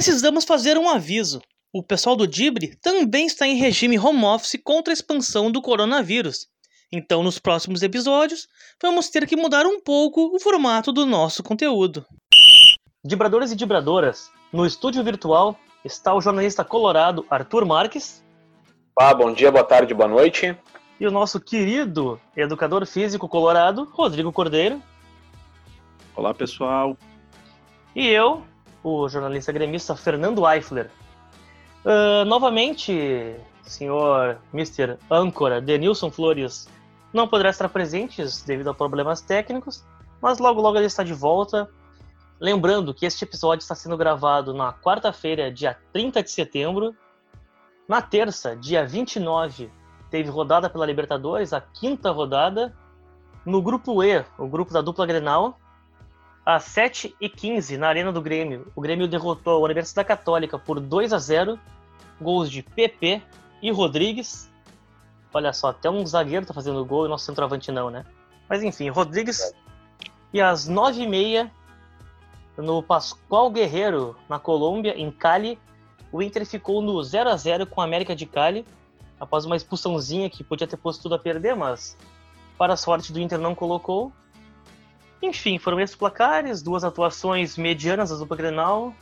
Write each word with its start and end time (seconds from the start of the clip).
Precisamos 0.00 0.46
fazer 0.46 0.78
um 0.78 0.88
aviso. 0.88 1.42
O 1.70 1.82
pessoal 1.82 2.16
do 2.16 2.26
Dibre 2.26 2.74
também 2.76 3.26
está 3.26 3.46
em 3.46 3.56
regime 3.56 3.98
home 3.98 4.24
office 4.24 4.58
contra 4.64 4.90
a 4.90 4.94
expansão 4.94 5.52
do 5.52 5.60
coronavírus. 5.60 6.46
Então, 6.90 7.22
nos 7.22 7.38
próximos 7.38 7.82
episódios, 7.82 8.48
vamos 8.82 9.10
ter 9.10 9.26
que 9.26 9.36
mudar 9.36 9.66
um 9.66 9.78
pouco 9.78 10.34
o 10.34 10.40
formato 10.40 10.90
do 10.90 11.04
nosso 11.04 11.42
conteúdo. 11.42 12.06
Dibradores 13.04 13.52
e 13.52 13.54
dibradoras, 13.54 14.30
no 14.50 14.64
estúdio 14.64 15.04
virtual 15.04 15.54
está 15.84 16.14
o 16.14 16.20
jornalista 16.22 16.64
colorado 16.64 17.26
Arthur 17.28 17.66
Marques. 17.66 18.24
Ah, 18.98 19.12
bom 19.12 19.30
dia, 19.34 19.52
boa 19.52 19.64
tarde, 19.64 19.92
boa 19.92 20.08
noite. 20.08 20.56
E 20.98 21.06
o 21.06 21.10
nosso 21.10 21.38
querido 21.38 22.18
educador 22.34 22.86
físico 22.86 23.28
colorado, 23.28 23.86
Rodrigo 23.92 24.32
Cordeiro. 24.32 24.82
Olá, 26.16 26.32
pessoal. 26.32 26.96
E 27.94 28.06
eu, 28.06 28.46
o 28.82 29.08
jornalista 29.08 29.52
gremista 29.52 29.96
Fernando 29.96 30.48
Eifler. 30.48 30.90
Uh, 31.84 32.24
novamente, 32.26 33.36
senhor 33.62 34.38
Mr. 34.52 34.98
Âncora 35.10 35.60
Denilson 35.60 36.10
Flores 36.10 36.68
não 37.12 37.26
poderá 37.26 37.50
estar 37.50 37.68
presente 37.68 38.22
devido 38.46 38.70
a 38.70 38.74
problemas 38.74 39.20
técnicos, 39.20 39.84
mas 40.20 40.38
logo 40.38 40.60
logo 40.60 40.76
ele 40.76 40.86
está 40.86 41.02
de 41.02 41.14
volta. 41.14 41.68
Lembrando 42.38 42.94
que 42.94 43.04
este 43.04 43.24
episódio 43.24 43.62
está 43.62 43.74
sendo 43.74 43.96
gravado 43.96 44.54
na 44.54 44.72
quarta-feira, 44.72 45.52
dia 45.52 45.76
30 45.92 46.22
de 46.22 46.30
setembro. 46.30 46.94
Na 47.86 48.00
terça, 48.00 48.56
dia 48.56 48.86
29, 48.86 49.70
teve 50.10 50.30
rodada 50.30 50.70
pela 50.70 50.86
Libertadores, 50.86 51.52
a 51.52 51.60
quinta 51.60 52.10
rodada. 52.10 52.74
No 53.44 53.60
grupo 53.60 54.02
E, 54.02 54.24
o 54.38 54.46
grupo 54.46 54.72
da 54.72 54.80
dupla 54.80 55.06
Grenal, 55.06 55.58
às 56.56 56.64
7h15, 56.64 57.76
na 57.76 57.88
Arena 57.88 58.12
do 58.12 58.20
Grêmio, 58.20 58.70
o 58.74 58.80
Grêmio 58.80 59.06
derrotou 59.06 59.54
a 59.54 59.64
Universidade 59.64 60.08
Católica 60.08 60.58
por 60.58 60.80
2 60.80 61.12
a 61.12 61.18
0 61.18 61.58
gols 62.20 62.50
de 62.50 62.62
PP 62.62 63.22
e 63.62 63.70
Rodrigues. 63.70 64.50
Olha 65.32 65.52
só, 65.52 65.68
até 65.68 65.88
um 65.88 66.04
zagueiro 66.04 66.44
tá 66.44 66.52
fazendo 66.52 66.84
gol 66.84 67.06
e 67.06 67.08
nosso 67.08 67.24
centroavante 67.24 67.70
não, 67.70 67.88
né? 67.88 68.04
Mas 68.48 68.62
enfim, 68.62 68.88
Rodrigues. 68.88 69.54
E 70.32 70.40
às 70.40 70.68
9h30, 70.68 71.50
no 72.56 72.82
Pascoal 72.82 73.50
Guerreiro, 73.50 74.16
na 74.28 74.38
Colômbia, 74.38 74.98
em 74.98 75.10
Cali, 75.10 75.58
o 76.12 76.20
Inter 76.20 76.44
ficou 76.44 76.82
no 76.82 77.02
0 77.02 77.30
a 77.30 77.36
0 77.36 77.66
com 77.66 77.80
a 77.80 77.84
América 77.84 78.14
de 78.14 78.26
Cali 78.26 78.66
após 79.20 79.44
uma 79.44 79.56
expulsãozinha 79.56 80.28
que 80.28 80.42
podia 80.42 80.66
ter 80.66 80.76
posto 80.76 81.02
tudo 81.02 81.14
a 81.14 81.18
perder, 81.18 81.54
mas 81.54 81.96
para 82.58 82.74
a 82.74 82.76
sorte 82.76 83.12
do 83.12 83.20
Inter 83.20 83.38
não 83.38 83.54
colocou. 83.54 84.12
Enfim, 85.22 85.58
foram 85.58 85.78
esses 85.80 85.96
placares, 85.96 86.62
duas 86.62 86.82
atuações 86.82 87.58
medianas 87.58 88.10
da 88.10 88.16
dupla 88.16 88.36
Grenal. 88.36 88.94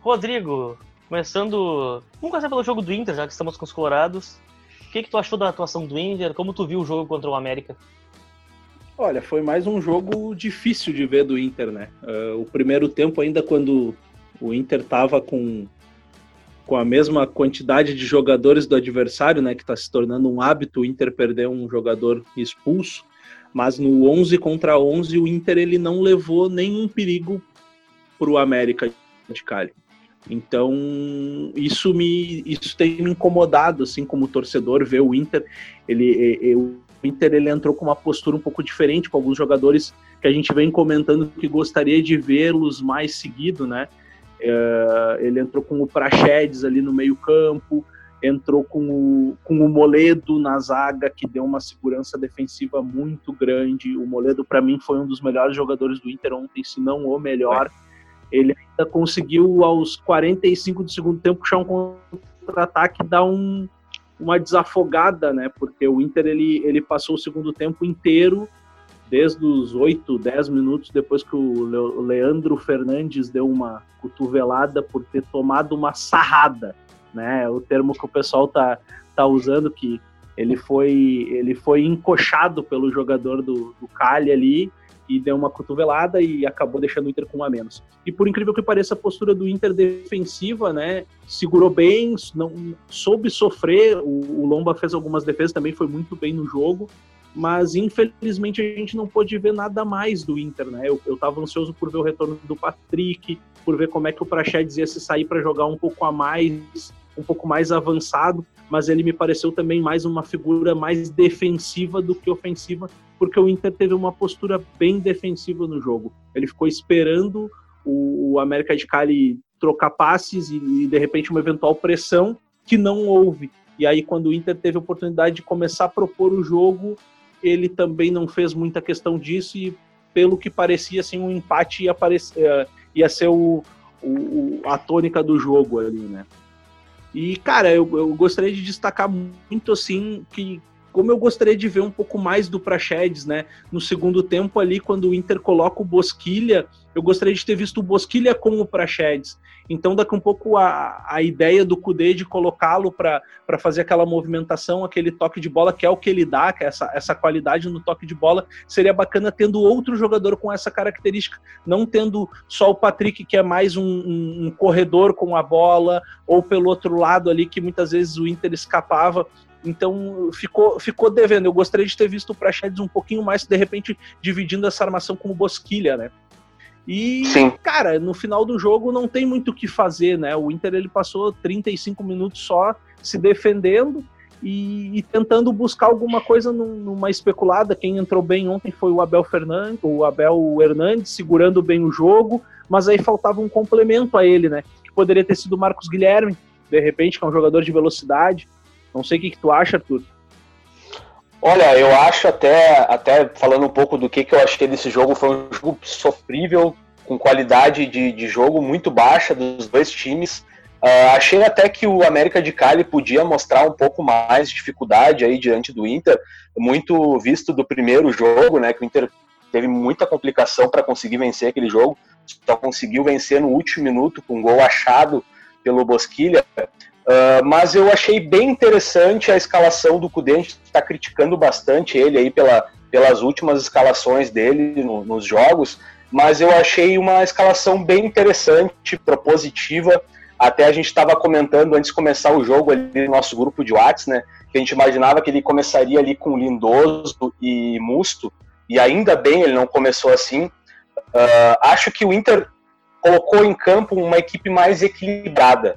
Rodrigo, 0.00 0.78
começando. 1.08 2.02
Vamos 2.20 2.30
começar 2.30 2.48
pelo 2.48 2.62
jogo 2.62 2.80
do 2.80 2.92
Inter, 2.92 3.14
já 3.14 3.26
que 3.26 3.32
estamos 3.32 3.56
com 3.56 3.64
os 3.64 3.72
colorados. 3.72 4.38
O 4.86 4.92
que, 4.92 5.02
que 5.02 5.10
tu 5.10 5.18
achou 5.18 5.36
da 5.38 5.48
atuação 5.48 5.86
do 5.86 5.98
Inter? 5.98 6.34
Como 6.34 6.52
tu 6.52 6.66
viu 6.66 6.80
o 6.80 6.84
jogo 6.84 7.06
contra 7.06 7.28
o 7.28 7.34
América? 7.34 7.76
Olha, 8.96 9.20
foi 9.20 9.42
mais 9.42 9.66
um 9.66 9.80
jogo 9.80 10.34
difícil 10.36 10.92
de 10.92 11.04
ver 11.04 11.24
do 11.24 11.36
Inter, 11.36 11.72
né? 11.72 11.88
Uh, 12.00 12.40
o 12.40 12.44
primeiro 12.44 12.88
tempo, 12.88 13.20
ainda 13.20 13.42
quando 13.42 13.92
o 14.40 14.54
Inter 14.54 14.80
estava 14.80 15.20
com 15.20 15.66
com 16.66 16.76
a 16.76 16.84
mesma 16.84 17.26
quantidade 17.26 17.94
de 17.94 18.06
jogadores 18.06 18.66
do 18.66 18.74
adversário, 18.74 19.42
né, 19.42 19.54
que 19.54 19.62
está 19.62 19.76
se 19.76 19.90
tornando 19.90 20.30
um 20.30 20.40
hábito 20.40 20.80
o 20.80 20.84
Inter 20.84 21.12
perder 21.12 21.46
um 21.46 21.68
jogador 21.68 22.24
expulso, 22.36 23.04
mas 23.54 23.78
no 23.78 24.10
11 24.10 24.36
contra 24.38 24.78
11 24.78 25.16
o 25.18 25.28
Inter 25.28 25.56
ele 25.56 25.78
não 25.78 26.02
levou 26.02 26.50
nenhum 26.50 26.88
perigo 26.88 27.40
para 28.18 28.28
o 28.28 28.36
América 28.36 28.90
de 29.30 29.44
Cali. 29.44 29.72
Então 30.28 30.72
isso 31.54 31.94
me 31.94 32.42
isso 32.44 32.76
tem 32.76 33.00
me 33.00 33.12
incomodado 33.12 33.84
assim 33.84 34.04
como 34.04 34.26
torcedor 34.26 34.84
ver 34.84 35.00
o 35.00 35.14
Inter 35.14 35.44
ele 35.86 36.56
o 36.56 37.06
Inter 37.06 37.34
ele 37.34 37.50
entrou 37.50 37.74
com 37.74 37.84
uma 37.84 37.94
postura 37.94 38.36
um 38.36 38.40
pouco 38.40 38.62
diferente 38.62 39.08
com 39.08 39.18
alguns 39.18 39.36
jogadores 39.38 39.94
que 40.20 40.26
a 40.26 40.32
gente 40.32 40.52
vem 40.52 40.70
comentando 40.70 41.30
que 41.38 41.46
gostaria 41.46 42.02
de 42.02 42.16
vê-los 42.16 42.80
mais 42.80 43.16
seguido, 43.16 43.66
né? 43.66 43.86
É, 44.40 45.18
ele 45.20 45.38
entrou 45.38 45.62
com 45.62 45.82
o 45.82 45.86
Praxedes 45.86 46.64
ali 46.64 46.80
no 46.80 46.92
meio-campo, 46.92 47.84
entrou 48.22 48.64
com 48.64 48.88
o, 48.88 49.36
com 49.44 49.64
o 49.64 49.68
Moledo 49.68 50.38
na 50.38 50.58
zaga, 50.58 51.10
que 51.10 51.26
deu 51.26 51.44
uma 51.44 51.60
segurança 51.60 52.16
defensiva 52.18 52.82
muito 52.82 53.32
grande. 53.32 53.96
O 53.96 54.06
Moledo, 54.06 54.44
para 54.44 54.60
mim, 54.60 54.78
foi 54.78 54.98
um 54.98 55.06
dos 55.06 55.20
melhores 55.20 55.54
jogadores 55.54 56.00
do 56.00 56.10
Inter 56.10 56.32
ontem, 56.32 56.64
se 56.64 56.80
não 56.80 57.06
o 57.06 57.18
melhor. 57.18 57.70
Ele 58.32 58.54
ainda 58.56 58.90
conseguiu, 58.90 59.62
aos 59.64 59.96
45 59.96 60.84
do 60.84 60.90
segundo 60.90 61.20
tempo, 61.20 61.40
puxar 61.40 61.58
um 61.58 61.96
contra-ataque 62.44 63.02
e 63.02 63.06
dar 63.06 63.24
um, 63.24 63.68
uma 64.18 64.38
desafogada, 64.38 65.32
né? 65.32 65.48
Porque 65.48 65.86
o 65.86 66.00
Inter 66.00 66.26
ele, 66.26 66.62
ele 66.64 66.80
passou 66.80 67.16
o 67.16 67.18
segundo 67.18 67.52
tempo 67.52 67.84
inteiro 67.84 68.48
desde 69.10 69.44
os 69.44 69.74
8, 69.74 70.18
10 70.18 70.48
minutos 70.48 70.90
depois 70.90 71.22
que 71.22 71.36
o 71.36 72.00
Leandro 72.02 72.56
Fernandes 72.56 73.28
deu 73.28 73.48
uma 73.48 73.82
cotovelada 74.00 74.82
por 74.82 75.04
ter 75.04 75.22
tomado 75.30 75.74
uma 75.74 75.94
sarrada, 75.94 76.74
né? 77.14 77.48
O 77.48 77.60
termo 77.60 77.92
que 77.92 78.04
o 78.04 78.08
pessoal 78.08 78.48
tá, 78.48 78.78
tá 79.14 79.26
usando 79.26 79.70
que 79.70 80.00
ele 80.36 80.56
foi 80.56 81.28
ele 81.30 81.54
foi 81.54 81.84
encoxado 81.84 82.62
pelo 82.62 82.90
jogador 82.90 83.40
do, 83.40 83.74
do 83.80 83.86
Cali 83.86 84.32
ali 84.32 84.72
e 85.08 85.20
deu 85.20 85.36
uma 85.36 85.50
cotovelada 85.50 86.20
e 86.20 86.46
acabou 86.46 86.80
deixando 86.80 87.06
o 87.06 87.10
Inter 87.10 87.26
com 87.26 87.38
um 87.38 87.44
a 87.44 87.50
menos. 87.50 87.82
E 88.06 88.10
por 88.10 88.26
incrível 88.26 88.54
que 88.54 88.62
pareça, 88.62 88.94
a 88.94 88.96
postura 88.96 89.34
do 89.34 89.46
Inter 89.46 89.72
defensiva, 89.74 90.72
né, 90.72 91.04
segurou 91.26 91.68
bem, 91.68 92.16
não 92.34 92.74
soube 92.88 93.28
sofrer. 93.30 93.98
O, 93.98 94.42
o 94.42 94.46
Lomba 94.46 94.74
fez 94.74 94.94
algumas 94.94 95.22
defesas 95.22 95.52
também, 95.52 95.72
foi 95.72 95.86
muito 95.86 96.16
bem 96.16 96.32
no 96.32 96.46
jogo 96.46 96.88
mas 97.34 97.74
infelizmente 97.74 98.62
a 98.62 98.78
gente 98.78 98.96
não 98.96 99.08
pôde 99.08 99.36
ver 99.38 99.52
nada 99.52 99.84
mais 99.84 100.22
do 100.22 100.38
Inter, 100.38 100.66
né? 100.66 100.88
Eu, 100.88 101.00
eu 101.04 101.16
tava 101.16 101.40
ansioso 101.40 101.74
por 101.74 101.90
ver 101.90 101.98
o 101.98 102.02
retorno 102.02 102.38
do 102.44 102.54
Patrick, 102.54 103.40
por 103.64 103.76
ver 103.76 103.88
como 103.88 104.06
é 104.06 104.12
que 104.12 104.22
o 104.22 104.26
Praxedes 104.26 104.76
ia 104.76 104.86
se 104.86 105.00
sair 105.00 105.24
para 105.24 105.42
jogar 105.42 105.66
um 105.66 105.76
pouco 105.76 106.04
a 106.04 106.12
mais, 106.12 106.94
um 107.16 107.22
pouco 107.22 107.46
mais 107.46 107.70
avançado, 107.70 108.44
mas 108.70 108.88
ele 108.88 109.02
me 109.02 109.12
pareceu 109.12 109.52
também 109.52 109.80
mais 109.80 110.04
uma 110.04 110.22
figura 110.22 110.74
mais 110.74 111.10
defensiva 111.10 112.00
do 112.00 112.14
que 112.14 112.30
ofensiva, 112.30 112.90
porque 113.18 113.38
o 113.38 113.48
Inter 113.48 113.72
teve 113.72 113.94
uma 113.94 114.12
postura 114.12 114.60
bem 114.78 114.98
defensiva 114.98 115.66
no 115.66 115.80
jogo. 115.80 116.12
Ele 116.34 116.46
ficou 116.46 116.66
esperando 116.66 117.50
o, 117.84 118.38
América 118.38 118.74
de 118.74 118.86
Cali 118.86 119.38
trocar 119.60 119.90
passes 119.90 120.50
e, 120.50 120.56
e 120.56 120.86
de 120.86 120.98
repente 120.98 121.30
uma 121.30 121.40
eventual 121.40 121.74
pressão 121.74 122.36
que 122.66 122.76
não 122.76 123.06
houve. 123.06 123.50
E 123.78 123.86
aí, 123.86 124.02
quando 124.02 124.26
o 124.26 124.32
Inter 124.32 124.56
teve 124.56 124.76
a 124.76 124.80
oportunidade 124.80 125.36
de 125.36 125.42
começar 125.42 125.86
a 125.86 125.88
propor 125.88 126.32
o 126.32 126.42
jogo, 126.42 126.96
ele 127.42 127.68
também 127.68 128.10
não 128.10 128.26
fez 128.26 128.54
muita 128.54 128.80
questão 128.80 129.18
disso 129.18 129.58
e 129.58 129.76
pelo 130.12 130.38
que 130.38 130.48
parecia 130.48 131.00
assim 131.00 131.18
um 131.18 131.30
empate 131.30 131.84
ia, 131.84 131.90
aparecer, 131.90 132.40
eh, 132.40 132.66
ia 132.94 133.08
ser 133.08 133.28
o, 133.28 133.64
o, 134.00 134.60
a 134.64 134.78
tônica 134.78 135.22
do 135.22 135.38
jogo 135.38 135.80
ali, 135.80 135.98
né? 135.98 136.24
E 137.14 137.36
cara, 137.36 137.72
eu, 137.72 137.88
eu 137.96 138.12
gostaria 138.14 138.52
de 138.52 138.62
destacar 138.62 139.08
muito 139.08 139.72
assim 139.72 140.26
que 140.32 140.60
como 140.94 141.10
eu 141.10 141.18
gostaria 141.18 141.56
de 141.56 141.68
ver 141.68 141.80
um 141.80 141.90
pouco 141.90 142.16
mais 142.16 142.48
do 142.48 142.60
Praxedes, 142.60 143.26
né? 143.26 143.46
No 143.70 143.80
segundo 143.80 144.22
tempo 144.22 144.60
ali, 144.60 144.78
quando 144.78 145.08
o 145.08 145.14
Inter 145.14 145.40
coloca 145.40 145.82
o 145.82 145.84
Bosquilha, 145.84 146.66
eu 146.94 147.02
gostaria 147.02 147.34
de 147.34 147.44
ter 147.44 147.56
visto 147.56 147.78
o 147.78 147.82
Bosquilha 147.82 148.32
como 148.32 148.60
o 148.60 148.66
Praxedes. 148.66 149.36
Então, 149.68 149.94
daqui 149.94 150.14
um 150.14 150.20
pouco 150.20 150.56
a, 150.58 151.04
a 151.08 151.22
ideia 151.22 151.64
do 151.64 151.76
Cudê 151.76 152.12
de 152.12 152.24
colocá-lo 152.24 152.92
para 152.92 153.22
fazer 153.58 153.80
aquela 153.80 154.04
movimentação, 154.04 154.84
aquele 154.84 155.10
toque 155.10 155.40
de 155.40 155.48
bola, 155.48 155.72
que 155.72 155.86
é 155.86 155.90
o 155.90 155.96
que 155.96 156.10
ele 156.10 156.24
dá, 156.24 156.52
que 156.52 156.64
é 156.64 156.66
essa, 156.66 156.90
essa 156.94 157.14
qualidade 157.14 157.68
no 157.68 157.80
toque 157.80 158.04
de 158.04 158.14
bola, 158.14 158.46
seria 158.68 158.92
bacana 158.92 159.32
tendo 159.32 159.60
outro 159.60 159.96
jogador 159.96 160.36
com 160.36 160.52
essa 160.52 160.70
característica, 160.70 161.40
não 161.66 161.86
tendo 161.86 162.28
só 162.46 162.70
o 162.70 162.74
Patrick, 162.74 163.24
que 163.24 163.36
é 163.36 163.42
mais 163.42 163.76
um, 163.76 163.82
um, 163.84 164.46
um 164.46 164.50
corredor 164.50 165.14
com 165.14 165.34
a 165.34 165.42
bola, 165.42 166.02
ou 166.26 166.42
pelo 166.42 166.68
outro 166.68 166.98
lado 166.98 167.30
ali, 167.30 167.46
que 167.46 167.60
muitas 167.60 167.92
vezes 167.92 168.18
o 168.18 168.26
Inter 168.26 168.52
escapava. 168.52 169.26
Então 169.64 170.30
ficou, 170.32 170.78
ficou 170.78 171.10
devendo. 171.10 171.46
Eu 171.46 171.52
gostaria 171.52 171.86
de 171.86 171.96
ter 171.96 172.06
visto 172.06 172.30
o 172.30 172.34
Praxedes 172.34 172.80
um 172.80 172.88
pouquinho 172.88 173.22
mais, 173.22 173.46
de 173.46 173.56
repente, 173.56 173.98
dividindo 174.20 174.66
essa 174.66 174.84
armação 174.84 175.16
com 175.16 175.30
o 175.30 175.34
Bosquilha, 175.34 175.96
né? 175.96 176.10
E, 176.86 177.24
Sim. 177.26 177.50
cara, 177.62 177.98
no 177.98 178.12
final 178.12 178.44
do 178.44 178.58
jogo 178.58 178.92
não 178.92 179.08
tem 179.08 179.24
muito 179.24 179.50
o 179.50 179.54
que 179.54 179.66
fazer, 179.66 180.18
né? 180.18 180.36
O 180.36 180.50
Inter 180.50 180.74
ele 180.74 180.88
passou 180.88 181.32
35 181.32 182.04
minutos 182.04 182.40
só 182.40 182.74
se 183.02 183.16
defendendo 183.16 184.04
e, 184.42 184.98
e 184.98 185.02
tentando 185.02 185.50
buscar 185.52 185.86
alguma 185.86 186.20
coisa 186.20 186.52
numa 186.52 187.08
especulada. 187.08 187.74
Quem 187.74 187.96
entrou 187.96 188.22
bem 188.22 188.48
ontem 188.48 188.70
foi 188.70 188.92
o 188.92 189.00
Abel 189.00 189.24
Fernandes, 189.24 189.80
o 189.82 190.04
Abel 190.04 190.58
Hernandes, 190.60 191.10
segurando 191.10 191.62
bem 191.62 191.82
o 191.82 191.90
jogo, 191.90 192.42
mas 192.68 192.86
aí 192.86 192.98
faltava 192.98 193.40
um 193.40 193.48
complemento 193.48 194.18
a 194.18 194.26
ele, 194.26 194.50
né? 194.50 194.62
Que 194.82 194.92
poderia 194.92 195.24
ter 195.24 195.36
sido 195.36 195.54
o 195.54 195.58
Marcos 195.58 195.88
Guilherme, 195.88 196.36
de 196.70 196.80
repente, 196.80 197.18
que 197.18 197.24
é 197.24 197.28
um 197.28 197.32
jogador 197.32 197.62
de 197.62 197.72
velocidade. 197.72 198.46
Não 198.94 199.02
sei 199.02 199.18
o 199.18 199.20
que, 199.22 199.30
que 199.30 199.38
tu 199.38 199.50
acha, 199.50 199.78
Arthur. 199.78 200.02
Olha, 201.46 201.78
eu 201.78 201.94
acho 201.94 202.26
até, 202.26 202.78
até 202.88 203.28
falando 203.34 203.66
um 203.66 203.68
pouco 203.68 203.98
do 203.98 204.08
que, 204.08 204.24
que 204.24 204.34
eu 204.34 204.40
achei 204.40 204.66
desse 204.66 204.88
jogo, 204.88 205.14
foi 205.14 205.28
um 205.28 205.52
jogo 205.52 205.78
sofrível. 205.82 206.74
com 207.04 207.18
qualidade 207.18 207.84
de, 207.84 208.12
de 208.12 208.26
jogo 208.26 208.62
muito 208.62 208.90
baixa 208.90 209.34
dos 209.34 209.68
dois 209.68 209.90
times. 209.90 210.38
Uh, 210.82 211.14
achei 211.14 211.44
até 211.44 211.68
que 211.68 211.86
o 211.86 212.02
América 212.02 212.40
de 212.40 212.50
Cali 212.50 212.82
podia 212.82 213.22
mostrar 213.26 213.66
um 213.66 213.72
pouco 213.72 214.02
mais 214.02 214.48
de 214.48 214.54
dificuldade 214.54 215.22
aí 215.22 215.38
diante 215.38 215.70
do 215.70 215.86
Inter, 215.86 216.18
muito 216.56 217.18
visto 217.18 217.52
do 217.52 217.62
primeiro 217.62 218.10
jogo, 218.10 218.58
né? 218.58 218.72
Que 218.72 218.82
o 218.82 218.86
Inter 218.86 219.10
teve 219.52 219.68
muita 219.68 220.06
complicação 220.06 220.70
para 220.70 220.82
conseguir 220.82 221.18
vencer 221.18 221.50
aquele 221.50 221.68
jogo, 221.68 221.98
só 222.46 222.56
conseguiu 222.56 223.04
vencer 223.04 223.38
no 223.42 223.48
último 223.48 223.84
minuto 223.84 224.22
com 224.22 224.38
um 224.38 224.42
gol 224.42 224.62
achado 224.62 225.22
pelo 225.62 225.84
Bosquilha. 225.84 226.42
Uh, 227.06 227.44
mas 227.44 227.74
eu 227.74 227.92
achei 227.92 228.18
bem 228.18 228.48
interessante 228.48 229.30
a 229.30 229.36
escalação 229.36 230.00
do 230.00 230.08
Cudê, 230.08 230.32
a 230.32 230.36
gente 230.36 230.58
está 230.64 230.80
criticando 230.80 231.36
bastante 231.36 231.98
ele 231.98 232.16
aí 232.16 232.30
pela, 232.30 232.66
pelas 232.90 233.20
últimas 233.20 233.60
escalações 233.60 234.30
dele 234.30 234.82
no, 234.82 235.04
nos 235.04 235.26
jogos, 235.26 235.78
mas 236.10 236.40
eu 236.40 236.50
achei 236.50 236.96
uma 236.96 237.22
escalação 237.22 237.82
bem 237.82 238.06
interessante, 238.06 238.96
propositiva, 238.96 240.00
até 240.38 240.64
a 240.64 240.72
gente 240.72 240.86
estava 240.86 241.14
comentando 241.14 241.74
antes 241.74 241.88
de 241.88 241.94
começar 241.94 242.32
o 242.32 242.44
jogo 242.44 242.70
ali 242.70 243.06
no 243.06 243.10
nosso 243.10 243.36
grupo 243.36 243.64
de 243.64 243.72
WhatsApp, 243.72 244.10
né? 244.10 244.22
Que 244.50 244.58
a 244.58 244.60
gente 244.60 244.70
imaginava 244.70 245.20
que 245.20 245.30
ele 245.30 245.42
começaria 245.42 245.98
ali 245.98 246.14
com 246.14 246.38
Lindoso 246.38 247.34
e 247.40 247.78
Musto, 247.80 248.32
e 248.68 248.78
ainda 248.78 249.14
bem 249.16 249.42
ele 249.42 249.52
não 249.52 249.66
começou 249.66 250.12
assim. 250.12 250.44
Uh, 250.44 251.56
acho 251.60 251.90
que 251.90 252.04
o 252.04 252.12
Inter 252.12 252.48
colocou 253.00 253.44
em 253.44 253.52
campo 253.52 253.94
uma 253.94 254.16
equipe 254.16 254.48
mais 254.48 254.82
equilibrada. 254.82 255.76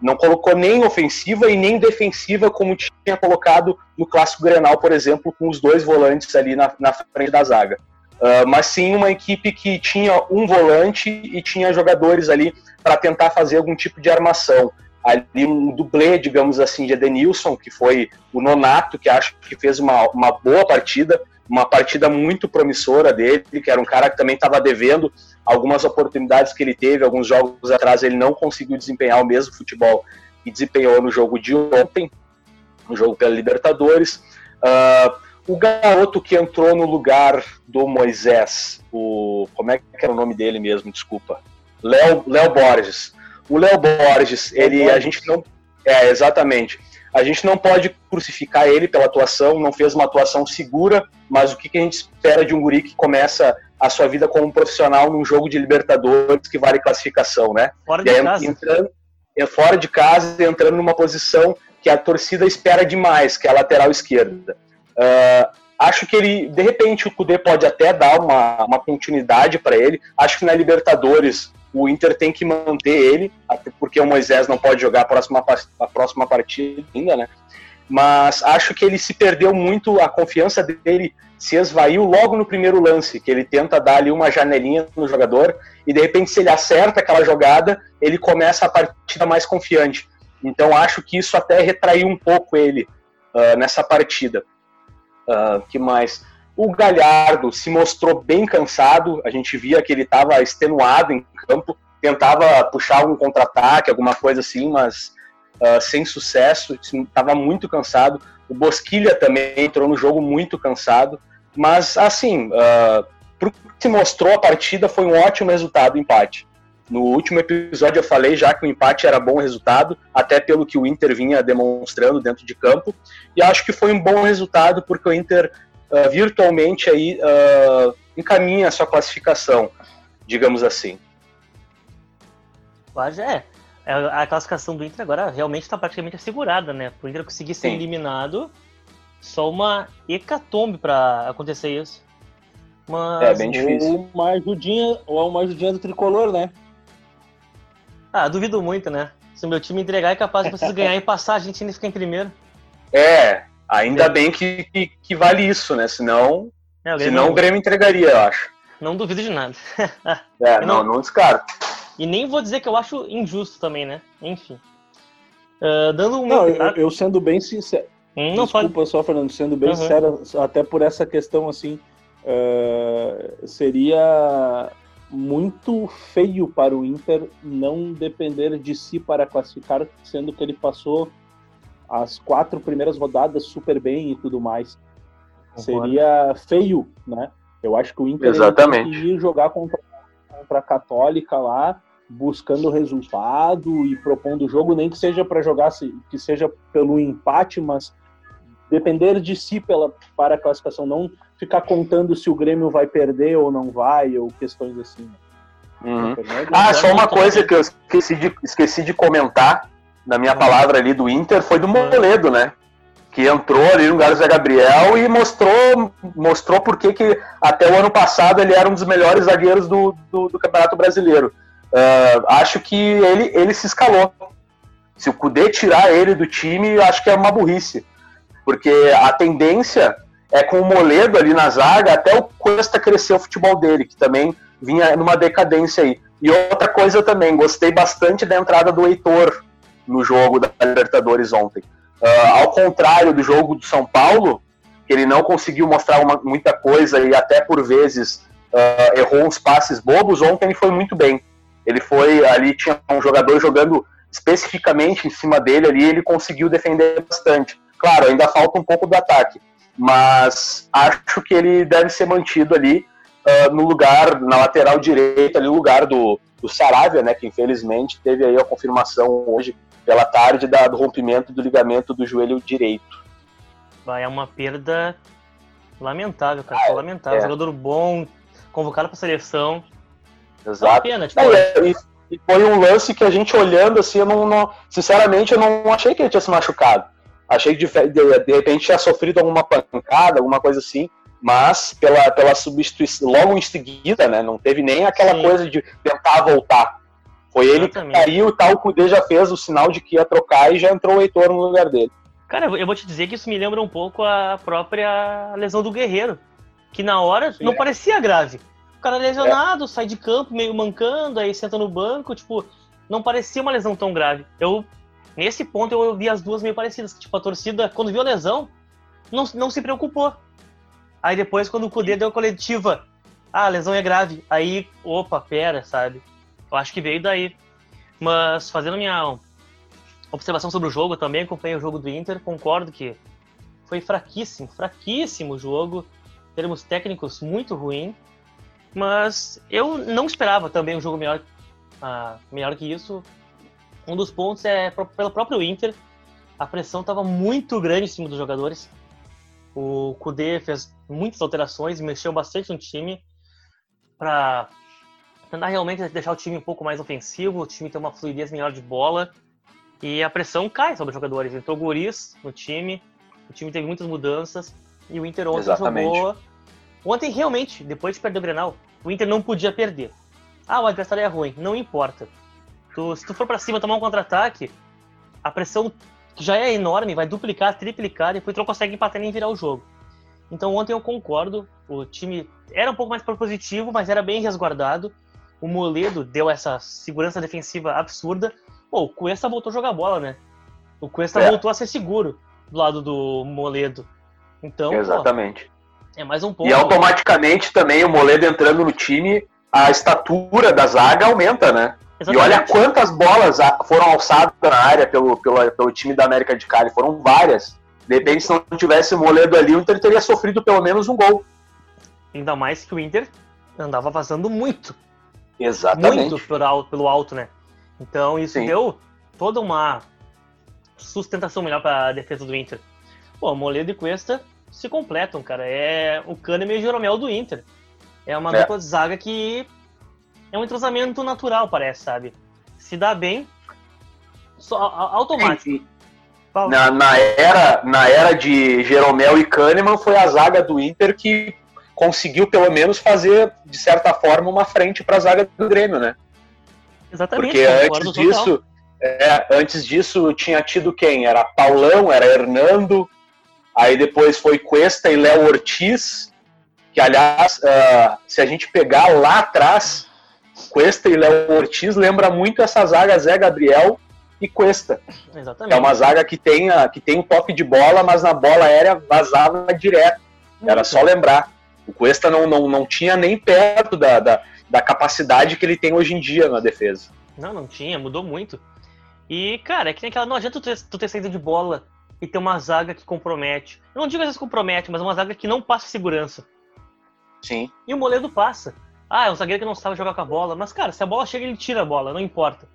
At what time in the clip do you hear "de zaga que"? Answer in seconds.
428.56-429.46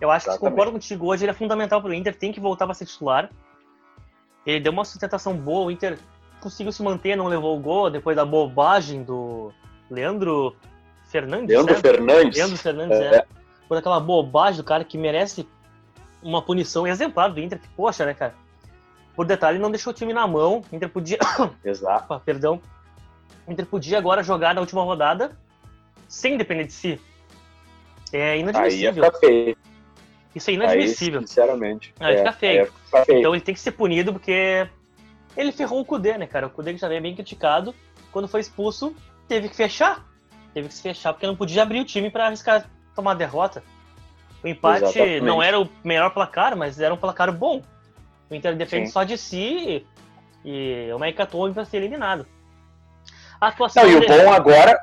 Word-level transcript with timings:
Eu 0.00 0.10
acho 0.10 0.24
Exatamente. 0.24 0.40
que 0.40 0.50
concordo 0.50 0.72
contigo 0.72 1.06
hoje, 1.06 1.24
ele 1.24 1.30
é 1.30 1.34
fundamental 1.34 1.82
para 1.82 1.90
o 1.90 1.94
Inter, 1.94 2.16
tem 2.16 2.32
que 2.32 2.40
voltar 2.40 2.64
para 2.64 2.74
ser 2.74 2.86
titular. 2.86 3.30
Ele 4.46 4.60
deu 4.60 4.72
uma 4.72 4.84
sustentação 4.84 5.36
boa, 5.36 5.66
o 5.66 5.70
Inter 5.70 5.98
conseguiu 6.40 6.72
se 6.72 6.82
manter, 6.82 7.16
não 7.16 7.26
levou 7.26 7.54
o 7.54 7.60
gol 7.60 7.90
depois 7.90 8.16
da 8.16 8.24
bobagem 8.24 9.02
do 9.02 9.52
Leandro 9.90 10.56
Fernandes. 11.10 11.50
Leandro 11.50 11.74
certo? 11.74 11.86
Fernandes. 11.86 12.38
Leandro 12.38 12.56
Fernandes, 12.56 12.98
é. 12.98 13.16
é. 13.16 13.26
Por 13.68 13.76
aquela 13.76 14.00
bobagem 14.00 14.56
do 14.56 14.64
cara 14.64 14.82
que 14.82 14.96
merece 14.96 15.46
uma 16.22 16.40
punição 16.40 16.86
exemplar 16.86 17.30
do 17.30 17.38
Inter, 17.38 17.60
que, 17.60 17.68
poxa, 17.68 18.06
né, 18.06 18.14
cara? 18.14 18.34
Por 19.20 19.26
detalhe, 19.26 19.58
não 19.58 19.70
deixou 19.70 19.90
o 19.90 19.94
time 19.94 20.14
na 20.14 20.26
mão. 20.26 20.64
Inter 20.72 20.88
podia. 20.88 21.18
Exato. 21.62 22.18
Perdão. 22.24 22.58
Inter 23.46 23.66
podia 23.66 23.98
agora 23.98 24.22
jogar 24.22 24.54
na 24.54 24.62
última 24.62 24.82
rodada 24.82 25.38
sem 26.08 26.38
depender 26.38 26.64
de 26.64 26.72
si. 26.72 26.98
É 28.10 28.38
inadmissível. 28.38 29.04
Aí 29.04 29.10
ia 29.10 29.18
feio. 29.18 29.56
Isso 30.34 30.50
é 30.50 30.54
inadmissível. 30.54 31.20
Aí, 31.20 31.26
sinceramente. 31.26 31.94
Aí 32.00 32.14
é, 32.14 32.16
fica 32.16 32.32
feio. 32.32 32.72
Fica 32.86 33.04
feio. 33.04 33.18
Então 33.18 33.34
ele 33.34 33.42
tem 33.42 33.54
que 33.54 33.60
ser 33.60 33.72
punido 33.72 34.10
porque 34.10 34.66
ele 35.36 35.52
ferrou 35.52 35.80
o 35.80 35.84
Kudê, 35.84 36.16
né, 36.16 36.26
cara? 36.26 36.46
O 36.46 36.50
Kudê 36.50 36.72
que 36.72 36.80
já 36.80 36.88
veio 36.88 37.02
bem 37.02 37.14
criticado. 37.14 37.74
Quando 38.10 38.26
foi 38.26 38.40
expulso, 38.40 38.96
teve 39.28 39.50
que 39.50 39.54
fechar. 39.54 40.02
Teve 40.54 40.68
que 40.68 40.72
se 40.72 40.80
fechar 40.80 41.12
porque 41.12 41.26
não 41.26 41.36
podia 41.36 41.62
abrir 41.62 41.80
o 41.80 41.84
time 41.84 42.10
para 42.10 42.28
arriscar 42.28 42.70
tomar 42.96 43.12
derrota. 43.12 43.62
O 44.42 44.48
empate 44.48 44.84
Exatamente. 44.84 45.20
não 45.20 45.42
era 45.42 45.60
o 45.60 45.68
melhor 45.84 46.08
placar, 46.08 46.56
mas 46.56 46.80
era 46.80 46.94
um 46.94 46.96
placar 46.96 47.30
bom. 47.30 47.62
O 48.30 48.34
Inter 48.34 48.54
defende 48.54 48.86
Sim. 48.86 48.92
só 48.92 49.02
de 49.02 49.18
si 49.18 49.84
e 50.44 50.88
o 50.92 50.96
uma 50.96 51.08
hecatombe 51.08 51.52
para 51.52 51.64
ser 51.64 51.78
eliminado. 51.78 52.26
A 53.40 53.48
atuação 53.48 53.82
não, 53.82 53.90
e 53.90 53.96
o 53.96 54.06
bom 54.06 54.32
agora 54.32 54.80